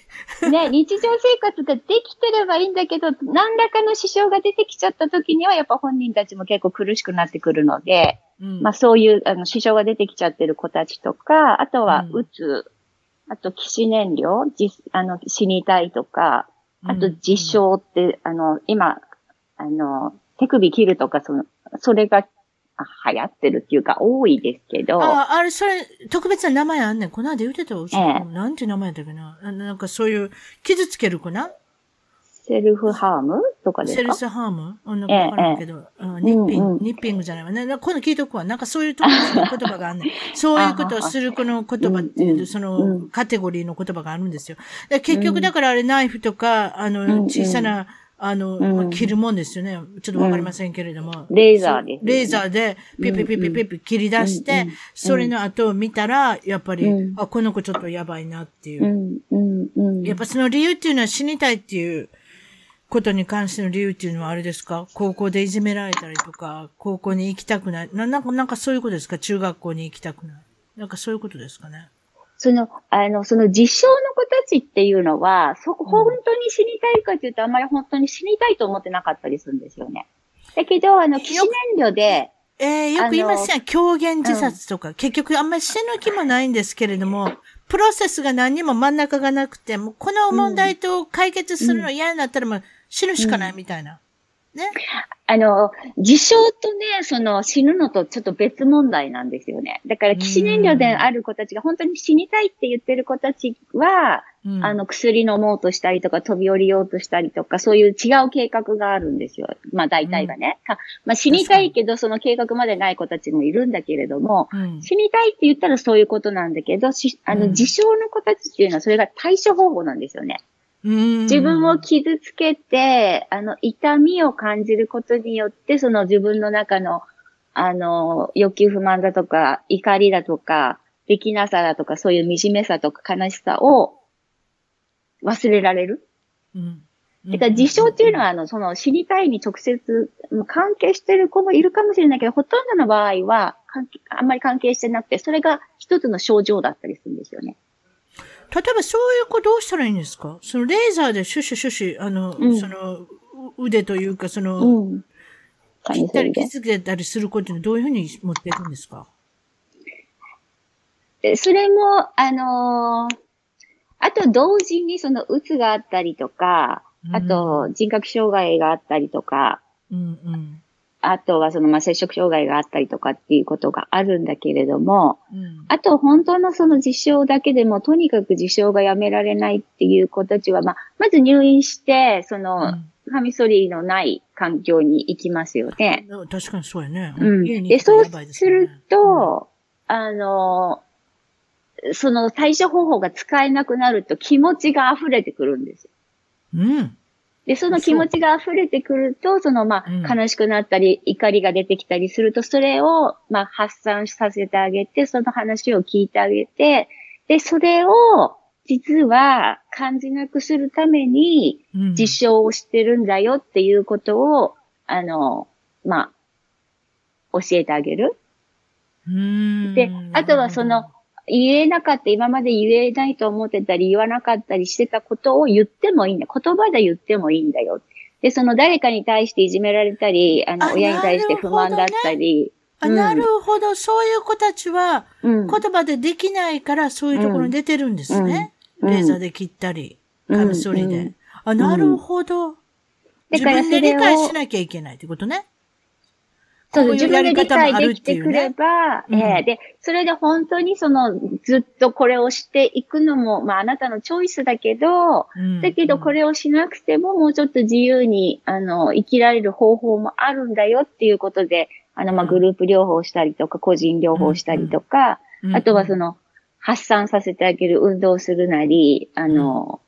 [0.51, 12.71] ね、日常生活ができてればいいんだけど、何らかの支障が出てきちゃった時には、やっぱ本人たちも結構苦しくなってくるので、うんまあそういう、あの、支障が出てきちゃってる子たちとか、あとは、うんうつ、
[13.29, 16.49] あと、起死燃料、じあの、死にたいとか、
[16.85, 19.01] あと、自傷って、あの、今、
[19.57, 21.45] あの、手首切るとか、その、
[21.79, 22.27] それが、あ
[23.13, 27.11] 流行ってるっていうか、多いですけど、あ、あれ、それ、特別な名前あんねん。
[27.11, 27.87] この間言うてたわ。
[27.93, 29.39] ええなんて名前だっけな。
[29.43, 30.31] あなんかそういう、
[30.63, 31.51] 傷つける子な？
[32.31, 33.43] セルフハーム？
[33.63, 34.01] とかですか？
[34.01, 34.79] セルスハーム？
[34.87, 37.67] うんなんかわからんけど、うんニッピング、うんうんニッピングじゃないわね。
[37.67, 38.45] な今度聞いとくわ。
[38.45, 40.11] なんかそういう特別な言葉があんねん。
[40.35, 44.57] そういうことをする子の言葉っていう、その、うんカテゴリーの言葉があるんですよ。
[44.89, 47.87] で結局うんだからあれナイフとか、あの、小さな、
[48.21, 49.81] あの、うんまあ切るもんですよね。
[50.03, 51.27] ちょっとわかりませんけれども。
[51.31, 59.21] レーザーでレーザーで、ピピピピピピ切り出して、それの後を見たら、やっぱり、うんあ、この子ちょっとやばいなっていう。
[60.05, 62.09] やっぱその理由っていうのは死にたいっていう
[62.89, 67.91] ことに関しての理由っていうのはあれですか高校でいじめられたりとか、高校に行きたくない。
[67.93, 70.37] ななんか、なんかそういうことですか中学校に行きたくない。
[70.77, 71.89] なんかそういうことですかね。
[72.39, 80.07] その、あの、その実証の子たちっていうのは、そこ、本当に死にたいかっていうと、あんまり本当に死にたいと思ってなかったりするんですよね。
[80.55, 83.61] だけど、あの、起死燃料で、えー、よく言いますやん。
[83.63, 87.33] 狂言自殺とか、結局あんまり死ぬ気もないんですけれども、
[87.69, 93.99] プロセスが何にも真ん中がなくて、もうこの問題と解決するの嫌になったらもう死ぬしかないみたいな。
[94.59, 94.71] ね。
[95.31, 99.83] あの、自傷とね、その死ぬのとちょっと別問題なんですよね。
[99.87, 109.49] だから、起死燃料である子たちが本当に死にたいって言ってる子たちは、うん、あの、薬飲もうとしたりとか、飛び降りようとしたりとか、そういう違う計画があるんですよ。
[109.73, 110.59] まあ、大体がね。
[110.67, 120.39] うん、まあ、死にたいけど、その計画までない子たちもいるんだけれども、うん、死にたいって言ったらそういうことなんだけど、あの、自傷の子たちっていうのは、それが対処方法なんですよね。
[120.85, 127.03] 自分を傷つけて、あの、痛みを感じることによって、その自分の中の、
[127.53, 134.01] あの、欲求不満だとか、怒りだとか、できなさだとか、そういう惨めさとか悲しさを
[135.25, 136.07] 忘れられる。
[136.55, 136.83] うん。
[137.27, 140.11] だから自傷っていうのは、あの、その死にたいに直接
[140.47, 143.57] 関係してる子もいるかもしれないけど、ほとんどの場合は、
[144.11, 147.57] あんまり関係してなくて、それが一つの症状だったりするんですよね。
[148.55, 150.39] 例えばそういう子どうしたらいいんですか？
[150.43, 153.07] そのレーザーでシュシュシュシュ、あの、うん、その
[153.59, 155.05] 腕というか、その、うん、
[155.85, 159.07] 切ったり傷つけたりする子っていうのはどういうふうに持っていくんですか？
[161.37, 163.17] それも、あのー、
[163.99, 166.83] あと同時にそのうつがあったりとか、
[167.13, 170.03] あと人格障害があったりとか、うんう
[170.37, 170.63] ん、
[171.01, 182.75] あとはその、まあ、接触障害があったりとかっていうことがあるんだけれども、うん、あと本当のその事象だけでも、とにかく事象がやめられないっていう子たちは、まあ、まず入院して、その、
[183.11, 186.07] カミソリのない環境に行きますよね。
[186.31, 187.15] 確かにそうやね。
[187.17, 187.45] うん。
[187.45, 189.49] で、そうすると、
[189.89, 190.83] うん、あの、
[191.93, 195.91] その対処方法が使えなくなると気持ちが溢れてくるんですよ。
[196.55, 196.97] うん。
[197.49, 206.91] で、その気持ちが溢れてくると、その、まあ、悲しくなったり、怒りが出てきたりすると、それを、まあ、発散させてあげて、その話を聞いてあげて、
[207.27, 211.65] で、それを、実は感じなくするために、
[211.99, 214.55] 実証をしてるんだよっていうことを、
[214.87, 215.49] あの、
[215.87, 216.13] ま
[217.33, 218.19] あ、教えてあげる。
[219.75, 220.91] で、あとはその、
[221.29, 226.27] 言えなかった、今まで言えないと思ってたり、言わなかったりしてたことを言ってもいいんだ。
[226.27, 227.81] 言葉で言ってもいいんだよ。
[228.23, 232.53] で、その誰かに対していじめられたり、あの、親に対して不満だったり。
[232.81, 238.53] あ、なるほど、そういう子たちは、言葉でできないから、そういうところに出てるんですね。
[238.83, 241.13] レーザーで切ったり、カミソリで。
[241.45, 242.57] あ、なるほど。
[243.31, 245.47] 自分で理解しなきゃいけないってことね。
[246.73, 266.19] そう、自分で理解できてくれば、ね、えー、で、それで本当にその、ずっとこれをしていくのも、まああなたのチョイスだけど、うん、だけどこれをしなくてももうちょっと自由に、あの、生きられる方法もあるんだよっていうことで、あの、まあグループ療法したりとか、個人療法したりとか、うん、あとはその、
[266.59, 269.81] 発散させてあげる運動するなり、あの、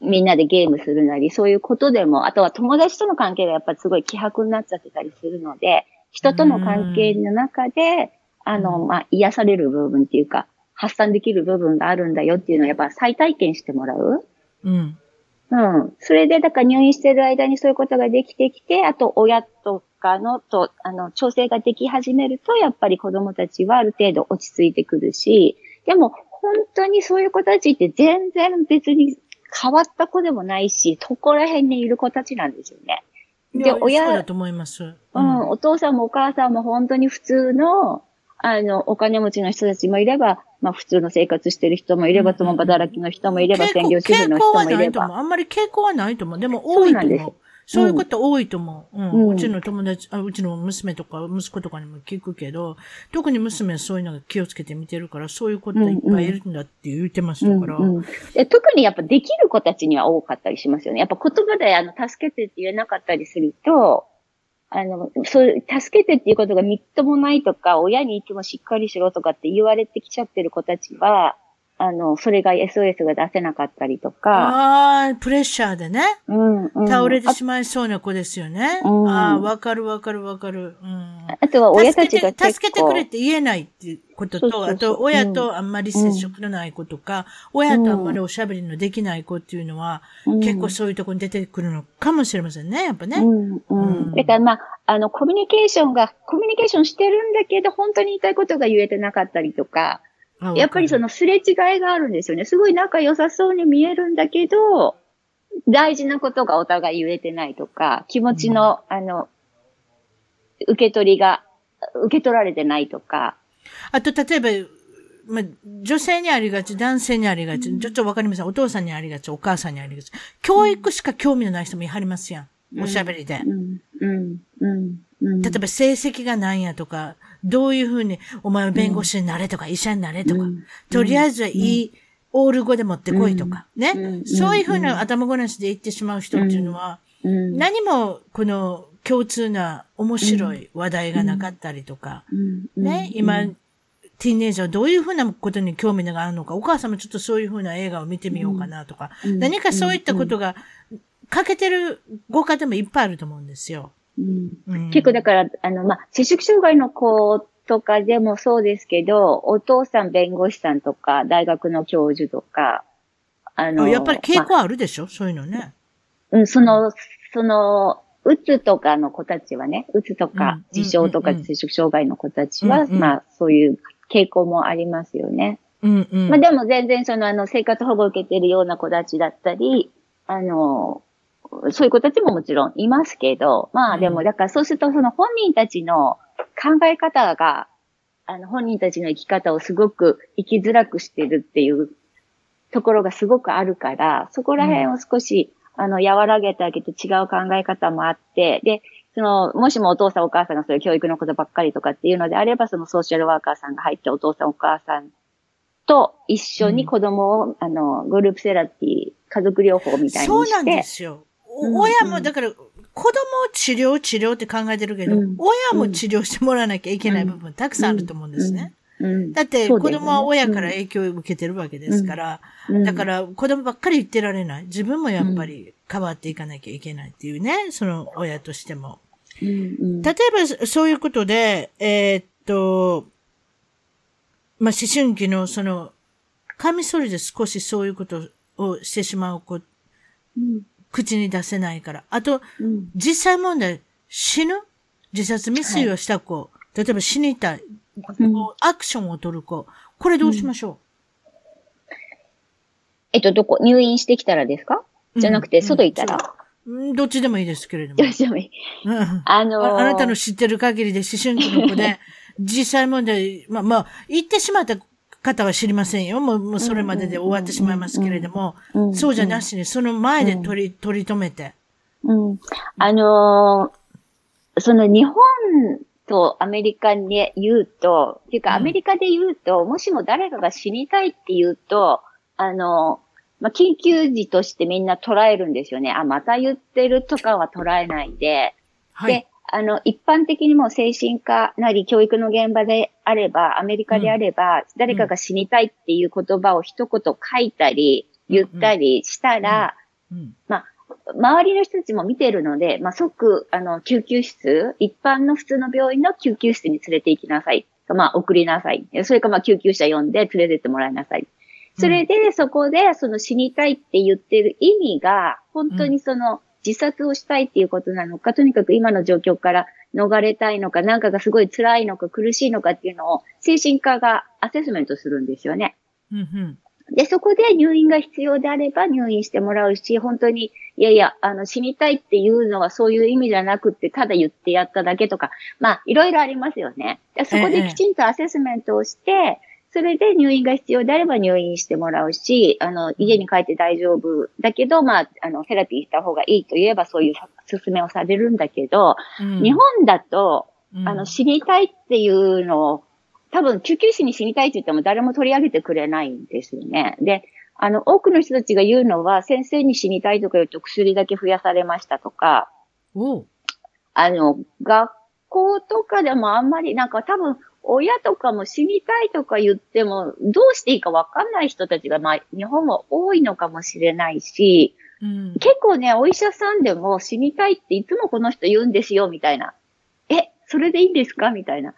[0.00, 8.12] みんなでゲームするなり、そういうことでも、あとは友達との関係がやっぱりすごい希薄になっちゃってたりするので、人との関係の中で、
[8.44, 14.24] あの、まあ、癒される部分っていうか、発散できる部分があるんだよっていうのをやっぱ再体験してもらう。
[14.64, 14.96] うん。
[15.50, 15.92] うん。
[15.98, 29.16] それで、だから入院してる間にそういうことができてきて、あと親とかのと、あの、調整ができ始めると、やっぱり子供たちはある程度落ち着いてくるし、でも、本当にそういう子たちって全然別に
[29.60, 33.02] 変わった子でもないし、そこら辺にいる子たちなんですよね。
[33.54, 35.40] で、親、だと思います、うん。
[35.40, 38.02] うん、お父さんもお母さんも本当に普通の、
[38.38, 45.04] あの、お金持ちの人たちもいれば、まあ普通の生活してる人もいれば、共働きの人もいれば、専業主婦の人もいれば。
[45.16, 46.38] あんまり傾向はないと思う。
[46.38, 47.34] でも多いと思う。
[47.66, 48.98] そういうこと多いと思う。
[48.98, 49.28] うん。
[49.30, 52.76] うちの友達あ、うちの娘とか息子とかにも聞くけど、
[53.12, 58.04] 特に娘はそういうのが気をつけて見てるから、そういうこといっぱいいるんだって言ってましたから、うんうん、
[58.46, 61.00] 特にやっぱできる子たちには多かったりしますよね。
[61.00, 64.06] やっぱ言葉であの、助けてって言えなかったりすると、
[64.70, 71.36] あの、そう、助けてっていうことがみっともないとか、親にいつもしっかりしろとかって言われてきちゃってる子たちは、
[71.76, 74.30] あの、それが SOS が出せなかったりとか。
[74.30, 76.02] ああ、プレッシャーでね。
[76.28, 78.80] うん、うん、倒れてしまいそうな子ですよね。
[78.84, 80.76] ああ、わかるわかるわかる。
[80.80, 81.26] うん。
[81.40, 93.16] あとは親たちが助けて、助けてくれって言えないっていうことと、あと、親とあんまり接触のない子とか、うん、親とあんまりおしゃべりのできない子っていうのは、うん、結構そういうところに出てくるのかもしれませんね、やっぱね。
[93.18, 93.62] うん。
[93.68, 94.14] うん。
[94.14, 100.00] だからまあ、あの、コミュニケーションが、コミュニケーションしてるんだけど、本当に言いたいことが言えてなかったりとか、
[100.56, 102.44] やっぱりそのすれ違いがあるんですよね。
[102.44, 104.96] すごい仲良さそうに見えるんだけど、
[105.68, 109.28] 大事なことがお互い言えてないとか、気持ちの、うん、あの、
[110.66, 111.44] 受け取りが、
[112.04, 113.36] 受け取られてないとか。
[113.92, 114.68] あと、例えば、
[115.26, 115.44] まあ、
[115.82, 118.46] 女性にありがち、男性にありがち、ちょっとわかりません。
[118.46, 120.10] お父さんにありがち、お母さんにありがち。
[120.42, 122.48] 教育しか興味のない人もいはりますやん。
[122.80, 123.40] おしゃべりで。
[123.44, 123.80] うん。
[124.00, 124.36] うん。
[124.60, 124.98] うん。
[125.22, 125.42] うん。
[125.42, 130.64] 例えば成績が何やとか、どういうふうに、お前は弁護士になれとか、医者になれとか、うん。
[130.90, 131.92] とりあえずはいい、
[132.32, 134.26] オール語で持ってこいとか、ね、うん。
[134.26, 143.44] そういうふうな頭ごなしで言ってしまう人っていうのは、うん、何もこの共通な面白い話題がなかったりとか、うん、ね、今、
[144.18, 149.38] ティーンエイジャーはどういうふうなことに興味があるのか、お母さんもちょっとそういうふうな映画を見てみようかなとか、うん。
[149.38, 150.56] 何かそういったことが
[151.28, 153.92] 欠けてるご家庭もいっぱいあると思うんですよ。
[154.18, 162.84] うんうん結構だから、あの、まあ、摂食障害の子とかでもそうですけど、お父さん弁護士さんとか、大学の教授とか、
[163.56, 165.74] あの、やっぱり傾まあ向あるでしょ、そういうのね。
[166.30, 166.92] うん、その、
[167.32, 173.78] その、うつとかの子たちはね、うつとうんか、自傷とか摂食障害の子たちは、うんうんまあ、そういう
[174.10, 175.58] 傾向もありますよね。
[175.82, 176.28] うんうん。
[176.30, 179.92] まあでも全然そのあの生活保護を受けているような子たちだったり、
[180.26, 181.02] あの、
[181.70, 186.18] そういう子たちももちろんいますけど、まあでもだからそうするとその本人たちの
[186.60, 187.68] 考え方が、
[188.26, 191.90] あの本人たちの生き方をすごく生きづらくしてるっていう
[192.72, 198.82] ところがすごくあるから、そこら辺を少し、あの、和らげてあげて違う考え方もあって、で、
[199.14, 205.10] その、もしもお父さんお母さんがそういう教育のことばっかりとかっていうのであれば、そのソーシャルワーカーさんが入ってお父さんお母さん
[205.86, 210.26] と一緒に子供を、あの、グループセラピー、家族療法みたいにして。
[210.26, 211.24] そうなんですよ。
[211.56, 212.22] 親も、うん。
[212.22, 212.58] だから、子
[212.94, 213.12] 供を
[213.52, 215.36] 治療、治療って考えてるけど、うん。
[215.38, 218.74] 親も治療してもらわなきゃいけない部分たくさんあると思うんですね。
[219.00, 219.32] うん。
[219.32, 222.84] だって、子供は親から影響を受けてるわけですから、うん。
[222.84, 224.64] だから、子供ばっかり言ってられない。
[224.64, 229.00] 自分もやっぱり変わっていかなきゃいけないっていうね、その親としても。
[229.40, 230.02] 例え
[230.60, 233.08] ば、そういうことで、えーっと、
[234.58, 235.92] まあ、思春期のその、
[236.56, 239.60] カミソリで少しそういうことをしてしまう子、う
[240.40, 240.62] ん
[240.94, 242.04] 口に出せないから。
[242.08, 242.88] あと、うん。
[242.94, 244.54] 実際問題、死ぬ？
[245.12, 247.62] 自殺未遂をした子、例えば死にたい、
[248.20, 248.34] うん。
[248.60, 249.66] アクションを取る子、
[249.98, 250.78] これどうしましょ
[253.12, 254.84] えっと、どこ、入院してきたらですか？
[255.16, 255.62] う、じゃなくて、うん。
[255.64, 256.34] 外行ったら、
[256.66, 256.84] う。
[256.92, 257.96] んどっちでもいいですけれども。
[257.96, 258.50] どうしてもいい。
[258.84, 258.96] うん。
[258.98, 259.74] ああのー。
[259.76, 261.98] あなたの知ってる限りで思春期の子で、
[262.38, 264.76] 実際問題、まあまあ、言ってしまった
[265.24, 266.20] 方は知りませんよ。
[266.20, 271.54] もう、もうそれまでで終わってしまいますけれども、うんそうじゃなしに、その前で取り、取り留めて。
[272.04, 272.40] うん。
[272.78, 273.78] あのー
[274.56, 275.16] その日本
[276.06, 282.02] とアメリカに言うと、っていうかうんアメリカで言うと、もしも誰かが死にたいって言うと、
[282.36, 285.92] あのーまあ、緊急時としてみんな捉えるんですよね。
[285.92, 288.54] あ、また言ってるとかは捉えないで。
[288.92, 299.76] はいで。、あの、一般的にも精神科なり教育の現場であれば、アメリカであれば、誰かが死にたいっていう言葉を一言書いたり、言ったりしたら、
[300.10, 300.34] うん。
[301.14, 307.66] 周りの人たちも見てるので、まあ、即、あの、救急室、一般の普通の病院の救急室に連れて行きなさい。
[307.88, 308.86] まあ、送りなさい。
[309.02, 311.26] それか、まあ、救急車呼んで連れてってもらいなさい。
[311.76, 325.76] それで、そこで、その死にたいって言ってる意味が、本当にその、自殺をしたいっていうことなのか、とにかく今の状況から逃れたいのか、なんかがすごい辛いのか苦しいのかっていうのを、精神科がアセスメントするんですよね。
[326.12, 326.58] うんうん。
[326.92, 337.00] で、そこで入院が必要であれば入院してもらうし、本当に、いやいや、あの、死にたいっていうのはそういう意味じゃなくって、ただ言ってやっただけとか、まあ、いろいろありますよね。
[337.14, 339.40] でそこできちんとアセスメントをして、
[339.74, 344.28] それで入院が必要であれば入院してもらうし、あの、家に帰って大丈夫。
[344.38, 347.14] だけど、まあ、あの、セラピーした方がいいと言えばそういう
[347.50, 349.42] 勧めをされるんだけど、うん。
[349.42, 350.88] 日本だと、うん。
[350.88, 352.84] あの、死にたいっていうのを、
[353.32, 356.96] 多分救急士に死にたいって言っても誰も取り上げてくれないんですよね。
[357.00, 357.24] で、
[357.56, 362.48] あの、多くの人たちが言うのは、先生に死にたいとか言うと薬だけ増やされましたとか、
[363.92, 364.92] あの、学
[365.30, 375.34] 校とかでもあんまり、なんか多分、親とかも死にたいとか言っても、どうしていいかわかんない人たちが、まあ、日本は多いのかもしれないし、うん。
[375.34, 379.54] 結構ね、お医者さんでも死にたいっていつもこの人言うんですよ、みたいな。
[380.08, 381.30] え、それでいいんですか？
[381.30, 381.74] みたいな。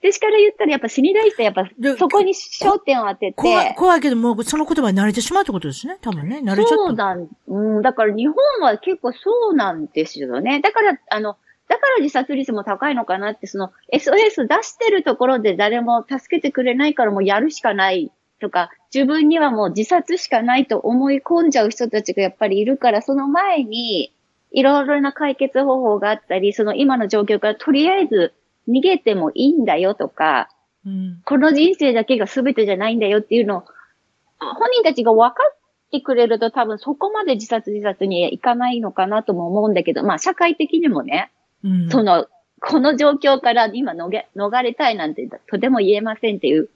[0.00, 3.32] 私から言ったらやっぱ死にたい人はやっぱでそこに焦点を当てて。
[3.32, 5.98] 怖い、怖いけどもうその言葉に慣れてしまうってことですね。
[6.00, 6.40] 多分ね。
[6.44, 6.74] 慣れちゃった。
[6.76, 10.60] そうなん、うん、だから日本は結構そうなんですよね。
[10.60, 11.36] だから、あの、
[11.68, 18.10] だから自殺率も高いのかなって、その SOS 出してるところで誰も助けてくれないからもうやるしかない
[18.40, 24.12] とか、自分にはもう自殺しかないと思い込んじゃう人たちがやっぱりいるから、その前に
[24.50, 28.32] いろいろな解決方法があったり、その今の状況からとりあえず
[28.68, 30.48] 逃げてもいいんだよとか、
[30.86, 31.20] うん。
[31.24, 33.64] この人生だけが全てじゃないんだよっていうのを、
[34.38, 35.58] 本人たちが分かっ
[35.88, 41.32] ってくれると多分そこまで自殺自殺にいかないのかなとも思うんだけど、まあ社会的にもね、
[41.64, 42.26] うんその、
[42.60, 46.68] この状況から今逃げ逃れたいなんてとても言えませんっていう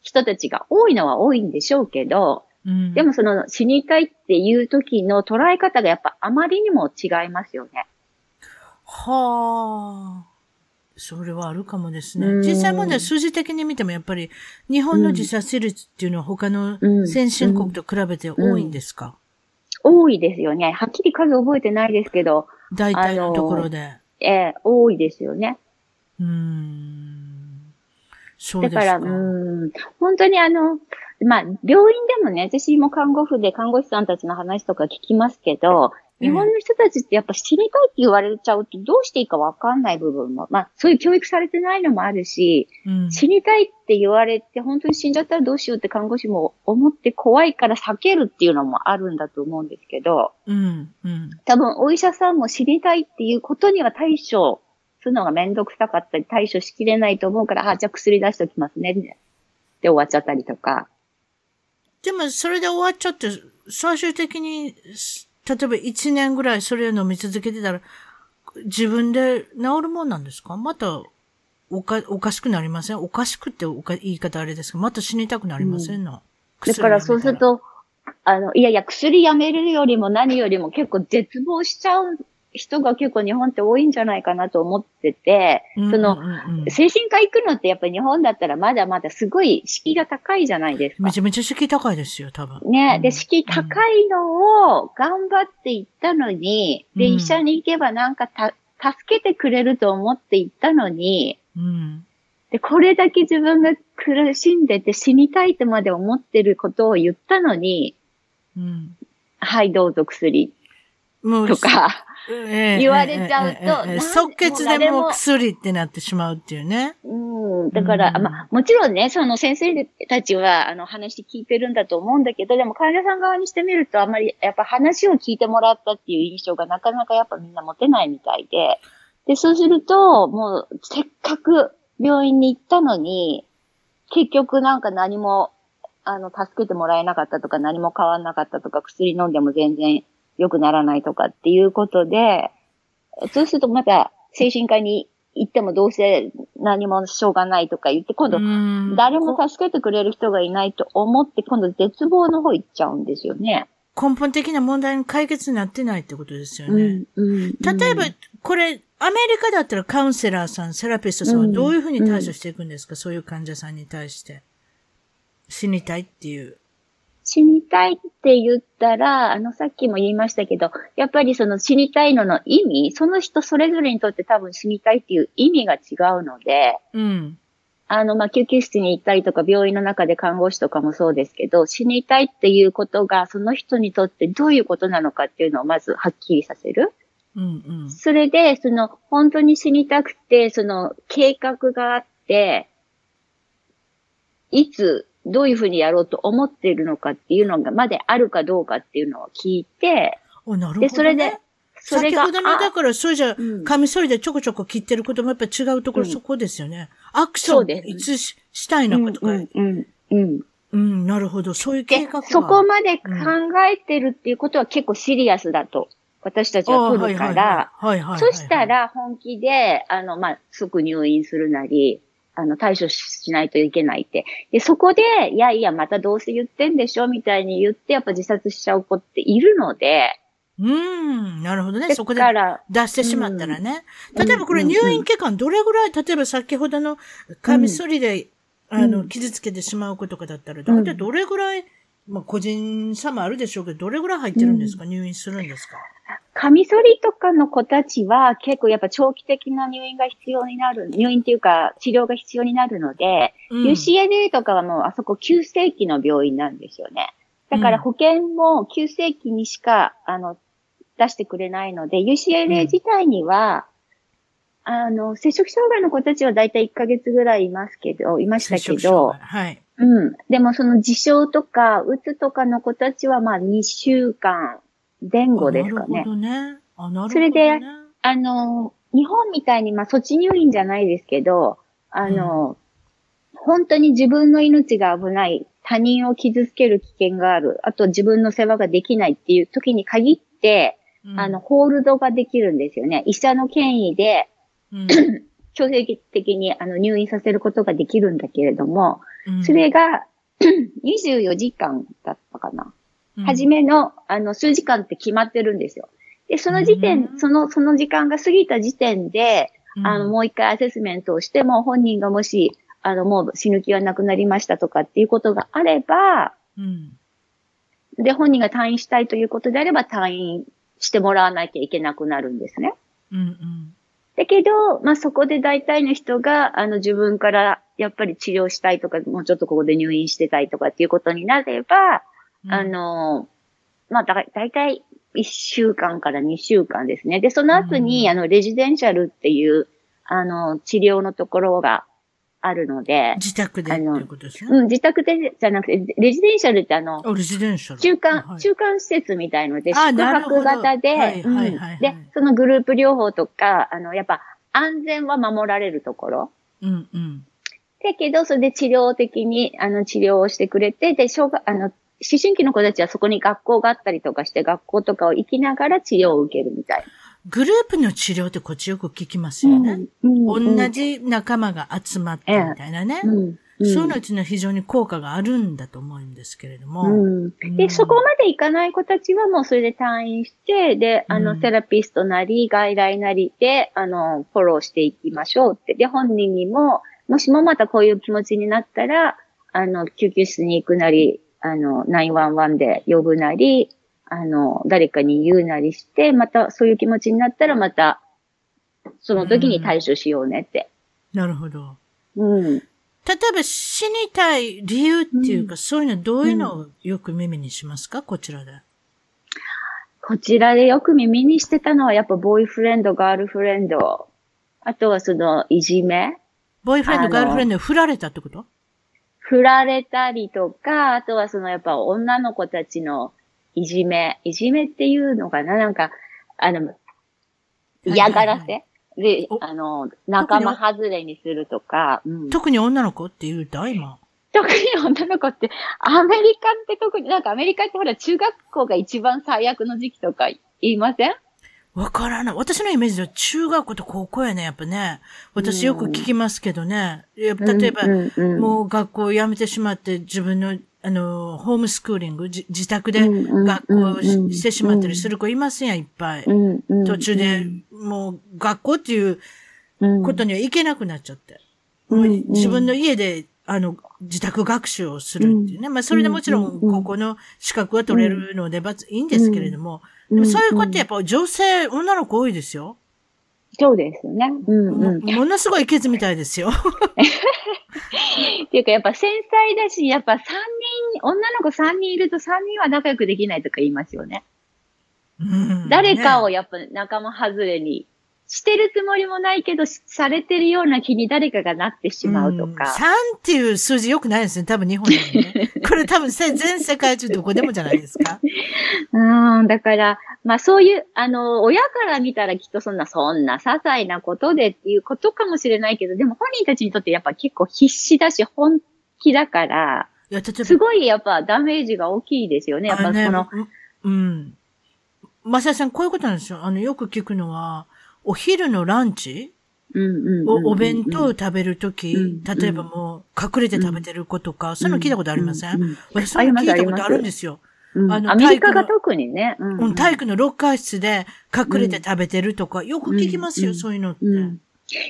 [0.00, 7.86] 人たちが多いのは多いんでしょうけど、うんでもその死にたいっていう時の捉え方がやっぱあまりにも違いますよね。
[8.84, 10.38] はあ。
[11.00, 12.26] それはあるかもですね。
[12.26, 14.30] うん実際問題数字的に見てもやっぱり
[14.68, 19.16] 日本の自殺率っていうのは他のうん先進国と比べて多いんですか、
[19.84, 20.72] 多いですよね。
[20.72, 23.92] はっきり数覚えてないですけど、大体のところで。
[24.20, 25.58] ええ多いですよね。
[26.20, 27.28] うーん。
[28.38, 28.80] そうですか。
[28.80, 30.78] だから、うん、本当にあの、
[31.20, 50.92] まあ、病院でもね、私も看護婦で看護師さんたちの話とか聞きますけど、日本の人たちってやっぱ死にたいって言われちゃうとどうしていいかわかんない部分も、まあ、そういう教育されてないのもあるし、うん死にたいって言われて本当に死んじゃったらどうしようって看護師も思って怖いから避けるっていうのもあるんだと思うんですけど、うん。
[51.04, 51.30] うん。
[51.44, 54.60] 多分お医者さんも死にたいっていうことには対処
[55.00, 58.92] するのがめんどくさかったり対処しきれないと思うから、あ、じゃあ薬出しておきますね。
[58.94, 60.88] で終わっちゃったりとか。
[62.02, 63.28] でも、それで終わっちゃって、
[63.70, 67.80] 最終的に、す例えば1年ぐらいそれを飲み続けてたら、
[68.64, 70.56] 自分で治るもんなんですか？
[70.56, 71.02] また、
[71.70, 72.98] おか、おかしくなりません？
[72.98, 76.22] おかしくっておか言い方あれですけど、また死にたくなりませんの、
[76.66, 77.60] だからそうすると、
[78.24, 82.18] あの、いやいや、薬やめるよりも何よりも結構絶望しちゃう
[82.52, 86.16] 人が結構日本って多いんじゃないかなと思ってて、薬その、
[86.68, 91.12] 精神科行くのってやっぱり日本だったらまだまだすごい敷居が高いじゃないですかめ。
[91.12, 92.60] ちゃめちゃ敷居高いですよ、多分。
[92.70, 102.06] ね、うんで、敷居高いのを頑張って行ったのに、で、うん医者に行けばなんかた、助けてくれると思って行ったのに、うん。
[102.50, 107.94] で、これだけ自分が苦しんでて死にたいとまで思ってることを言ったのに、
[108.56, 108.96] うん。
[109.40, 110.52] はい、どうぞ薬
[111.22, 116.96] もうとか、ええ言われちゃうと即決でも薬ってなってしまうっていうね。
[117.04, 118.22] うん、だから、うん。
[118.22, 128.78] まあ、もちろんね、その先生たちは、あの、話聞いてるんだと思うんだけど、でも患者さん側にしてみると、あんまり、やっぱ話を聞いてもらったっていう印象がなかなかやっぱみんな持てないみたいで、
[129.26, 133.46] で、そうすると、もう、せっかく病院に行ったのに、
[134.10, 135.52] 結局なんか何も、
[136.04, 140.04] あの、助けてもらえなかったとか、何も変わんなかったとか、薬飲んでも全然
[140.38, 142.50] 良くならないとかっていうことで、
[143.32, 153.68] そうするとまた精神科に行ってもどうせ何もしょうがないとか言って、今度うん誰も助けてくれる人がいないと思って、今度絶望の方行っちゃうんですよね。
[154.00, 157.04] 根本的な問題に解決になってないってことですよね。
[157.16, 158.04] うんうん例えば、
[158.42, 164.42] これ、アメリカだったらカウンセラーさん、セラピストさんはどういうふうに対処していくんですか、そういう患者さんに対して。
[165.48, 166.58] 死にたいっていう。
[167.30, 175.78] 死にたいって言ったら、あの、さっきも言いましたけど、やっぱりその死にたいのの意味、その人それぞれにとって多分死にたいっていう意味が違
[176.18, 177.38] うので、うん。
[177.86, 186.94] あの、まあ、救急室に行ったりとか、病院の中で看護師とかもそうですけど、死にたいっていうことが、その人にとってどういうことなのかっていうのをまずはっきりさせる。
[187.36, 187.90] うんうん。
[187.90, 192.70] それで、その、本当に死にたくて、その、計画があって、
[194.50, 200.88] いつ、どういうふうにやろうと思っているのかっていうのが、まであるかどうかっていうのを聞いて、お、なるほど、ね。
[200.88, 201.38] で、それで、
[201.80, 206.88] それが、先ほどの、だあから、そうじゃうん、カミソリでちょこちょこ切ってることもやっぱ違うところ、うんそこですよね。
[207.12, 210.40] アクション、そうですいつししたいのかとか、ううんん、うん、うん。
[210.72, 211.06] うん。
[211.06, 211.54] なるほど。
[211.54, 213.04] そういう計で画が。、そこまで考
[213.70, 215.88] えてるっていうことは結構シリアスだと、
[216.22, 222.02] 私たちは取るから、はいはいそした、ら本気で、あの、まあ、即入院するなり、
[222.38, 224.24] あの、対処しないといけないって。
[224.52, 230.20] で、そこで、いやいや、またどうせ言ってんでしょみたいに言って、やっぱ自殺しちゃう子っているので、
[230.60, 231.88] うーん、なるほどね。
[231.88, 232.20] だそこで
[232.70, 233.84] 出してしまったらね。
[234.16, 236.96] うん例えばこれ入院期間どれぐらい、例えば先ほどの
[237.42, 238.28] カミソリで、
[238.68, 241.64] あの、うん傷つけてしまうことかだったら、大体どれぐらい、
[242.08, 245.76] まあ個人差もあるでしょうけど、どれぐらい入ってるんですか、入院するんですか？
[246.34, 253.64] カミソリとかの子たちは結構やっぱ長期的な入院が必要になる、入院っていうか治療が必要になるので、うん。
[253.64, 257.12] UCLA とかはもうあそこ急性期の病院なんですよね。
[257.50, 260.38] だから保険も急性期にしか、あの、
[260.96, 263.66] 出してくれないので、UCLA 自体には、
[264.64, 269.62] あの、接触障害の子たちはだいたい1ヶ月ぐらいいますけど、いましたけど、はい。
[269.78, 270.16] うん。
[270.28, 274.60] でもその自傷とか、うつとかの子たちはまあ2週間
[275.00, 276.10] 前後ですかねなるほ。
[276.10, 276.28] どね。
[276.30, 277.12] あ、なるほど、ね。
[277.12, 277.60] それで
[278.02, 281.58] あの、日本みたいに、まあ、措置入院じゃないですけど、
[281.90, 282.56] あの、
[283.34, 293.02] 本当に自分の命が危ない、他人を傷つける危険がある、あと自分の世話ができないっていう時に限って、うん、あの、ホールドができるんですよね。
[293.06, 294.28] 医者の権威で、
[294.72, 294.86] うん、
[295.54, 299.07] 強制的にあの入院させることができるんだけれども、うん、
[299.44, 300.06] それが
[300.84, 302.72] 24時間だったかな。
[303.24, 305.88] 初めの、あの、数時間って決まってるんですよ。
[306.28, 309.50] で、その時点、その、その時間が過ぎた時点で、
[309.82, 316.96] あの、もう一回アセスメントをしても、本人がもし、あの、もう死ぬ気はなくなりましたとかっていうことがあれば、うん、
[317.98, 320.44] で、本人が退院したいということであれば、退院
[320.78, 322.74] してもらわなきゃいけなくなるんですね。
[323.12, 323.74] うんうん、
[324.18, 332.02] だけど、まあ、そこで大体の人が、あの、自分からやっぱり治療したいとか、もうちょっとここで入院してたいとかっていうことになれば、
[332.44, 333.28] うん、あの、
[333.90, 334.82] まあ、だ、だいたい
[335.16, 337.20] 1週間から2週間ですね。
[337.20, 339.68] で、その後に、うん、あの、レジデンシャルっていう、
[340.04, 341.84] あの、治療のところが
[342.40, 343.14] あるので。
[343.16, 343.72] 自宅で？
[343.72, 344.50] っていうことですね。
[344.50, 347.80] うん、自宅でじゃなくて、レジデンシャルってあの、レジデンシャル。
[347.80, 354.20] 中間、はい、中間施設みたいので、宿泊型で、はいはいはい、で、そのグループ療法とか、あの、やっぱ
[354.52, 356.30] 安全は守られるところ。
[356.62, 357.24] うんうん。
[357.82, 361.72] だけど、それで治療的に、あの、治療をしてくれて、で、小学、あの、思
[362.20, 366.84] 春期の子たちはそこに学校があったりとかして、学校とかを行きながら治療を受けるみたいな。
[367.28, 369.80] グループの治療ってこっちよく聞きますよね。
[370.02, 373.00] うんうん、同じ仲間が集まってみたいなね。
[373.04, 377.32] うんそういうのうちの非常に効果があるんだと思うんですけれども。
[377.56, 385.74] で、そこまでいかない子たちはもうそれで退院して、で、あの、セラピストなり、外来なりで、あの、フォローしていきましょうって。
[385.74, 389.16] で、本人にも、もしもまたこういう気持ちになったら、
[389.52, 393.70] あの、救急室に行くなり、あの、911で呼ぶなり、
[394.10, 398.00] あの、誰かに言うなりして、またそういう気持ちになったらまた、
[399.00, 400.68] その時に対処しようねって。
[401.12, 401.76] なるほど。
[402.16, 402.44] うん。
[402.54, 408.52] 例えば死にたい理由っていうか、うん、そういうのどういうのをよく耳にしますか、こちらで。
[410.02, 414.08] こちらでよく耳にしてたのはやっぱボーイフレンド、ガールフレンド。
[414.60, 416.16] あとはそのいじめ。
[416.64, 418.46] ボーイフレンド、ガールフレンド振られたってこと？
[419.18, 423.12] 振られたりとか、あとはそのやっぱ女の子たちの
[423.62, 425.56] いじめ、いじめっていうのかな？
[425.56, 425.90] なんか、
[426.36, 426.74] あの、
[427.84, 428.62] 嫌がらせ、はいはい
[428.96, 432.02] はい、で、あの、仲間外れにするとか。
[432.06, 433.98] うん、特に女の子って言うと今。
[434.32, 435.50] 特に女の子って、
[435.80, 440.28] アメリカって特に、なんかアメリカってほら中学校が一番最悪の時期とか
[440.60, 441.14] 言いません？
[441.74, 442.34] わからない。
[442.34, 445.00] 私のイメージでは中学校と高校やね、やっぱね。
[445.32, 447.06] 私よく聞きますけどね。
[447.16, 447.34] 例え
[447.70, 447.86] ば、
[448.38, 453.00] もう学校辞めてしまって自分のあの、ホームスクーリング、自宅で
[453.44, 456.24] 学校してしまったりする子いますやん、いっぱい。
[456.86, 459.18] 途中で、もう学校っていう
[460.02, 461.40] ことには行けなくなっちゃって。
[461.90, 465.68] もう自分の家で、あの、自宅学習をするっていうね。
[465.68, 472.78] まあ、それでもちろん、ここの資格は取れるので、いいんですけれども、でもそういう子ってやっぱ女性、女の子多いですよ。
[473.52, 474.30] そうですよね。
[474.46, 475.14] うんうん。
[475.14, 476.48] ものすごいケツみたいですよ。
[476.48, 476.52] っ
[478.50, 480.24] ていうか、やっぱ繊細だし、やっぱ3人、
[481.02, 484.24] 女の子3人いると3人は仲良くできないとか言いますよね。
[485.20, 487.86] うん、誰かをやっぱ仲間外れに
[488.30, 492.64] してるつもりもないけど、されてるような気に誰かがなってしまうとか。
[492.64, 494.44] 3っていう数字良くないですね。
[494.44, 495.50] 多分日本でもね。
[495.66, 498.20] これ多分全世界中どこでもじゃないですか。
[498.92, 508.60] うん、だから、まあそういう、あの、親から見たらきっとそんな、そんな些細なことでっていうことかもしれないけど、でも本人たちにとってやっぱ結構必死だし、本
[509.00, 512.68] 気だから、いやすごいやっぱダメージが大きいですよね。
[512.68, 513.48] やっぱその、ね、
[513.84, 514.34] うん。
[515.24, 516.40] マサさん、こういうことなんですよ。
[516.42, 517.66] あの、よく聞くのは、
[518.04, 519.34] お昼のランチ
[520.26, 525.76] お弁当を食べるとき、例えばもう隠れて食べてる子とか、そういうの聞いたことありません？
[525.92, 527.40] 私それ聞いたことあるんですよ。
[527.74, 529.36] あの、アメリカが特にね。
[529.38, 534.00] うん、体育のロッカー室で隠れて食べてるとか、よく聞きますよ、そういうのって。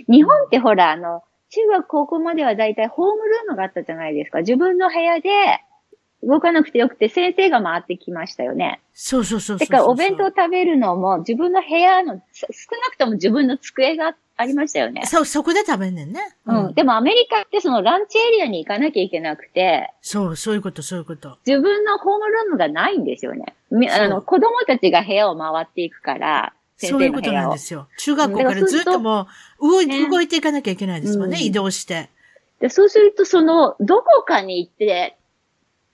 [0.09, 4.39] 日本ってほら、あの、中学高校まではだいたいホームルームがあったじゃないですか。
[4.41, 5.29] 自分の部屋で、
[6.23, 8.81] 動かなくてよくて先生が回ってきましたよね。
[8.93, 12.47] そうそうそうそうだからお弁当食べるのも自分の部屋の、少
[12.83, 15.03] なくとも自分の机がありましたよね。
[15.05, 16.21] そう、そこで食べんねんね。
[16.47, 16.67] うん。
[16.67, 19.93] うん、でもアメリカってそのランチエリアに行かなきゃいけなくて。
[20.01, 21.39] そう、そういうこと、そういうこと。
[21.47, 23.57] 自分のホームルームがないんですよね。
[23.91, 27.89] あの、子供たちが部屋を回っていくから、そういうことなんですよ。
[27.99, 29.27] 中学校からずっとも
[29.61, 32.09] う動い、ね、動いていかなきゃいけないですもんね、うん、移動して。
[32.61, 35.18] でそうすると、その、どこかに行って、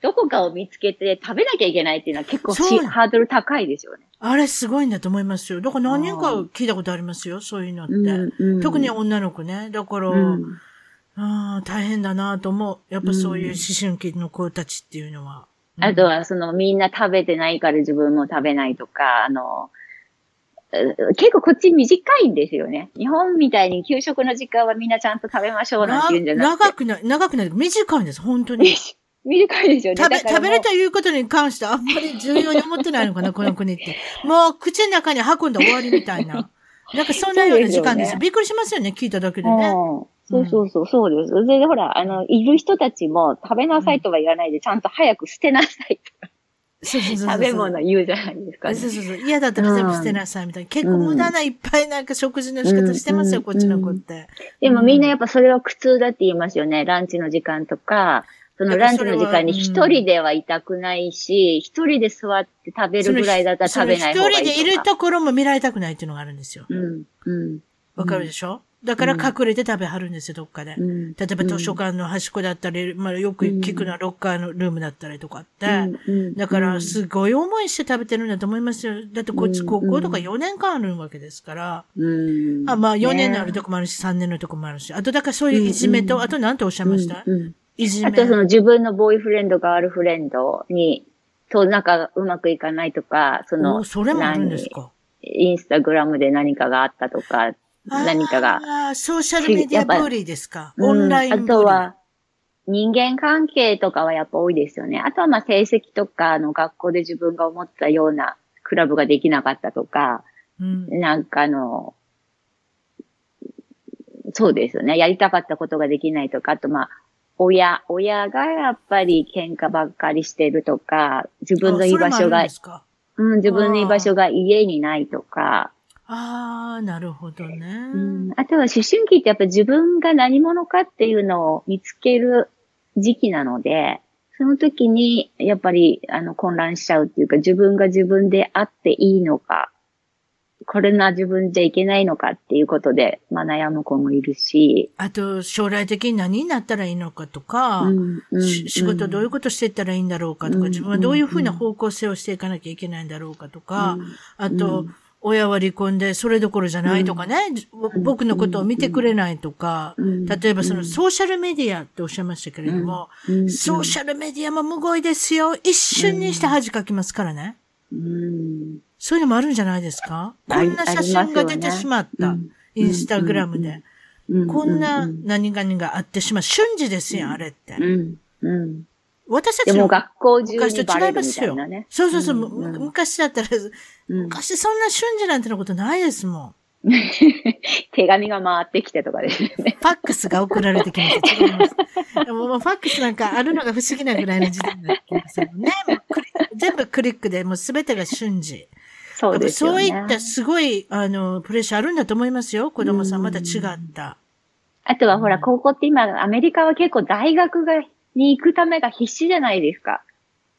[0.04, 4.04] どこかを見つけて食べなきゃいけないっていうのは結構ハードル高いですよね。
[4.20, 5.62] あれすごいんだと思いますよ。
[5.62, 7.94] だから何人か聞いたことありますよ、そういうのって。
[7.94, 9.70] うんうん、特に女の子ね。
[9.72, 10.58] だから、うん、
[11.16, 12.92] ああ、大変だなと思う。
[12.92, 15.46] やっぱそういう思春期の子たちっていうのは。
[15.80, 19.70] あとは、その、みんな食べてないから自分も食べないとか、あの、
[21.16, 22.90] 結構こっち短いんですよね。
[22.94, 26.64] 日本みたいに給食の時間はみんなちゃんと食べましょうなんて言うんじゃなくて。
[26.64, 27.50] 長くない、長くない。
[27.50, 28.74] 短いんです、本当に。
[29.24, 30.02] 短いですよね。
[30.02, 33.96] 食べ、食べるということに関してあんまり重要に思ってないのかな、 この国って。
[34.24, 36.50] もう口の中に運んだ終わりみたいな。
[36.94, 38.10] なんかそんなような時間です。
[38.10, 39.70] すね、びっくりしますよね、聞いただけでね。
[40.26, 41.46] そうそうそう、そうです。
[41.46, 46.32] で、ほら、あの、いる人たちも食べなさいとは言わないで、ちゃんと早く捨てなさいとか。
[46.84, 49.16] そうそうそう食べ物言うじゃないですか、ね、そうそうそう。
[49.16, 50.68] 嫌だったら全部捨てなさいみたいな。
[50.68, 54.28] 結構無駄ないっぱいなんか食事の仕方してますよ、こっちの子って。
[54.60, 56.84] でもみんなやっぱそれは苦痛だって言いますよね。
[56.84, 66.66] ランチの時間とか、そのランチの時間に一人ではいたくないし、一人で座って食べるぐらいだったら食べない方がいい一人でいるところも見られたくないっていうのがあるんですよ。
[66.68, 67.02] うん。
[67.24, 67.58] うん。
[67.96, 70.74] わかるでしょ、だから隠れて食べはるんですよ、どっかで。
[70.76, 75.66] 例えば図書館の端っこだったり、まあよく聞くのはロッカーのルームだったりとかって。
[76.36, 78.94] だからすごい思いして食べてるんだと思いますよ。
[79.12, 81.72] だってこっち高校とか4年間あるわけですから。
[81.76, 81.84] あ
[82.76, 84.92] まあ4年のあるとこもあるし、3年のとこもあるし。
[84.92, 87.24] あとだからそういういじめと、あと何ておっしゃいました？
[87.76, 88.08] いじめ。
[88.08, 91.06] あとその自分のボーイフレンド、ガールフレンドに、
[91.50, 94.90] と仲うまくいかないとか、その、それもあるんですか？
[95.22, 97.52] インスタグラムで何かがあったとか、
[97.86, 98.60] 何かが。
[98.64, 100.74] ああ、ソーシャルメディアブリですか？
[100.78, 101.96] オンライン、うん、あとは、
[102.66, 104.98] 人間関係とかはやっぱ多いですよね。
[104.98, 110.24] あとはまあ成績とか、あの学校で自分が思ったようなクラブができなかったとか、
[110.58, 111.94] うん、なんかあの、
[114.32, 114.96] そうですよね。
[114.96, 116.88] やりたかったことができないとか、あとまあ、
[117.38, 122.46] 親、親がやっぱり喧嘩ばっかりしてるとか、自分の居場所が、
[123.16, 125.72] うん、自分の居場所が家にないとか、
[126.06, 128.32] ああ、なるほどね、うん。
[128.36, 132.50] あとは思春期ってやっぱ自分が何者かっていうのを見つける
[132.96, 134.00] 時期なので、
[134.36, 139.70] その時にやっぱりあの混乱しちゃうっていうか自分が自分であっていいのか、
[140.66, 144.90] これな自分じゃいけないのかっていうことで、まあ悩む子もいるし。
[144.96, 153.98] あと、将来的に何になったらいいのかとか、うんうん、仕事どういうことしていったらいいんだろうかとか、自分はどういうふうな方向性をしていかなきゃいけないんだろうかとか、
[154.36, 154.86] あと、
[155.26, 157.36] 親は離婚でそれどころじゃないとかね、
[157.72, 165.54] うん、僕のことを見てくれないとか、うん、例えばそのソーシャルメディアっておっしゃいましたけれども、うん、ソーシャルメディアもむごいですよ。
[165.54, 167.56] 一瞬にして恥かきますからね。
[169.06, 170.34] そういうのもあるんじゃないですか？
[170.48, 172.36] こんな写真が出てしまった。
[172.74, 173.82] インスタグラムで。
[174.48, 176.42] こんな何々があってしまう。
[176.42, 177.76] 瞬時ですよ、あれって。
[179.28, 181.86] 私たちも学校中にバレるみたいなね。
[181.90, 182.34] そうそうそう、
[182.78, 183.48] 昔だったら、
[184.08, 186.54] 昔そんな瞬時なんてのことないですもん。
[187.92, 189.76] 手紙が回ってきてとかですね。
[189.82, 191.42] ファックスが送られてきます。
[191.42, 191.74] 違います。
[192.24, 195.70] でももうファックスなんかあるのが不思議なぐらいの時代になってますよね。
[196.56, 198.66] 全部クリックでもうすべてが瞬時。
[199.14, 199.70] そうですね。
[199.70, 202.70] そういったすごい、あの、プレッシャーあるんだと思いますよ。
[202.70, 204.16] 子供さんまた違った。
[204.84, 207.74] あとはほら、高校って今、アメリカは結構大学が
[208.14, 210.02] に行くためが必死じゃないですか。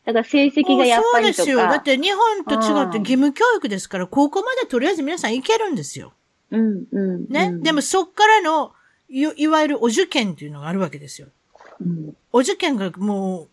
[0.06, 1.36] だから成績がやっぱりとか。
[1.38, 1.58] そうですよ。
[1.58, 6.14] だって日本と違って義務教育ですから、高校までとりあえず皆さん行けるんですよ。
[6.52, 7.28] うん、うん。
[7.30, 7.52] ね。
[7.62, 8.72] でもそっからの
[9.10, 11.28] い、いわゆるお受験っていうのがあるわけですよ。
[11.82, 13.48] うん、お受験がもう、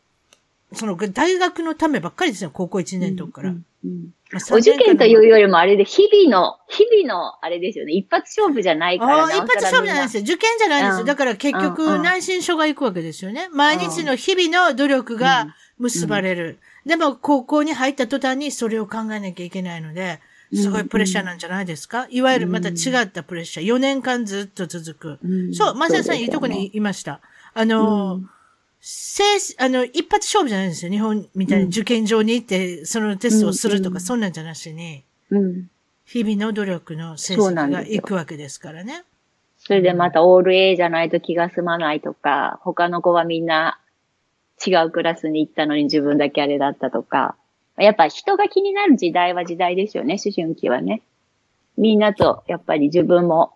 [0.74, 3.48] その大学のためばっかりですよ、高校1年とかから。
[3.50, 4.10] うんうんうん
[4.50, 7.92] お受験というよりもあれで、日々の、日々の、あれですよね。
[7.92, 10.22] 一発勝負じゃないからああ、一発勝負じゃないですよ。
[10.22, 11.04] 受験じゃないんですよ。
[11.04, 13.50] だから結局、内申書が行くわけですよね。
[13.52, 16.58] 毎日の日々の努力が結ばれる。
[16.86, 20.20] でも、高校に入った途端にそれを考えなきゃいけないので、
[20.54, 23.66] すごいプレッシャーなんじゃないですか、いわゆるまた違ったプレッシャー。
[23.66, 25.52] 4年間ずっと続く。
[25.52, 27.20] そう、マサさんいいとこにいました。
[27.52, 28.41] あのー
[28.84, 29.22] せ
[29.58, 30.90] あの、一発勝負じゃないんですよ。
[30.90, 35.70] 日本みたいに受験場に行って、そのテストをするとか、そんなんじゃなしに、うん、
[36.04, 39.04] 日々の努力の成績が行くわけですからね。
[39.58, 43.78] それでまたオール A じゃないと気が済まないとか、他の子はみんな
[44.66, 47.36] 違うクラスに行ったのに自分だけあれだったとか、
[47.76, 51.02] やっぱ人が気になる時代は時代ですよね、思春期はね。
[51.76, 53.52] みんなとやっぱり自分も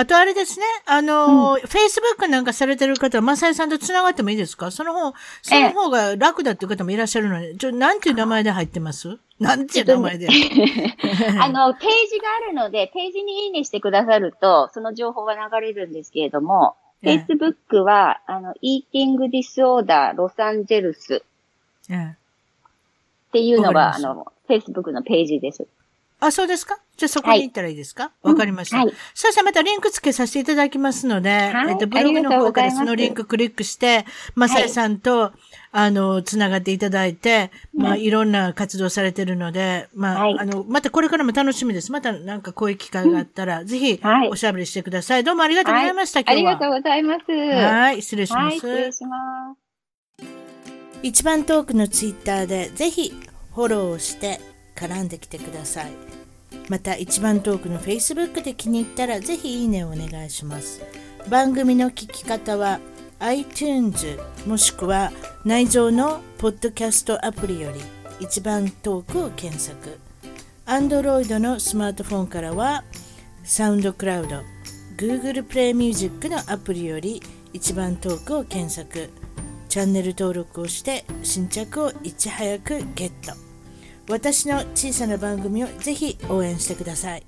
[0.00, 4.70] あとあれですね、あの、Facebook なんかされてる方は、マサイさんと繋がってもいいですか？
[4.70, 9.18] その方、その方が楽だっていう方もいらっしゃるので、ちょ、なんていう名前で入ってます？
[9.38, 10.26] なんていう名前で。
[11.38, 17.26] あの、ページがあるので、ページにいいねしてくださると、その情報が流れるんですけれども、ええ。
[17.28, 21.22] Facebook は、あの、Eating Disorder ロサンゼルス
[21.90, 22.16] ええ。
[23.28, 25.66] っていうのが、あの、Facebook のページです。
[26.20, 26.78] あ、そうですか？
[26.96, 28.12] じゃあそこに行ったらいいですか？
[28.22, 28.76] わ、かりました。
[28.76, 28.92] はい。
[29.14, 34.04] そしたらまたリンク付けさせていただきますので、はいえっと、ブログの方からそのリンククリックして、
[34.34, 35.32] まさやさんと、
[35.72, 41.90] あの、つながっていただいて、まあ、いろんな活動されてるので、まあ、はいあの、またこれからも楽しみです。
[41.90, 45.24] またなんかこういう機会があったら、ぜひはい、おしゃべりしてください。
[45.24, 46.52] どうもありがとうございました、あ今日は。
[46.52, 47.32] りがとうございます。
[47.32, 48.42] はい、失礼します。
[48.42, 49.16] はい、失礼しま
[50.18, 50.26] す。
[51.02, 53.14] 一番トークのツイッターでぜひ
[53.54, 54.38] フォローをして
[54.76, 56.09] 絡んできてください
[56.68, 60.82] また一番トークの Facebook で気に入ったらぜひいいねをお願いします。
[61.28, 62.80] 番組の聞き方は
[63.18, 65.12] iTunes もしくは
[65.44, 67.80] 内蔵のポッドキャストアプリより
[68.20, 69.98] 一番トークを検索。
[70.66, 72.84] Android のスマートフォンからは
[73.42, 74.42] サウンドクラウド
[74.96, 77.22] Google プレイミュージックのアプリより
[77.52, 79.10] 一番トークを検索。
[79.68, 83.49] チャンネル登録をして新着をいち早くゲット。
[84.08, 87.22] 私の小さな番組をぜひ応援してください。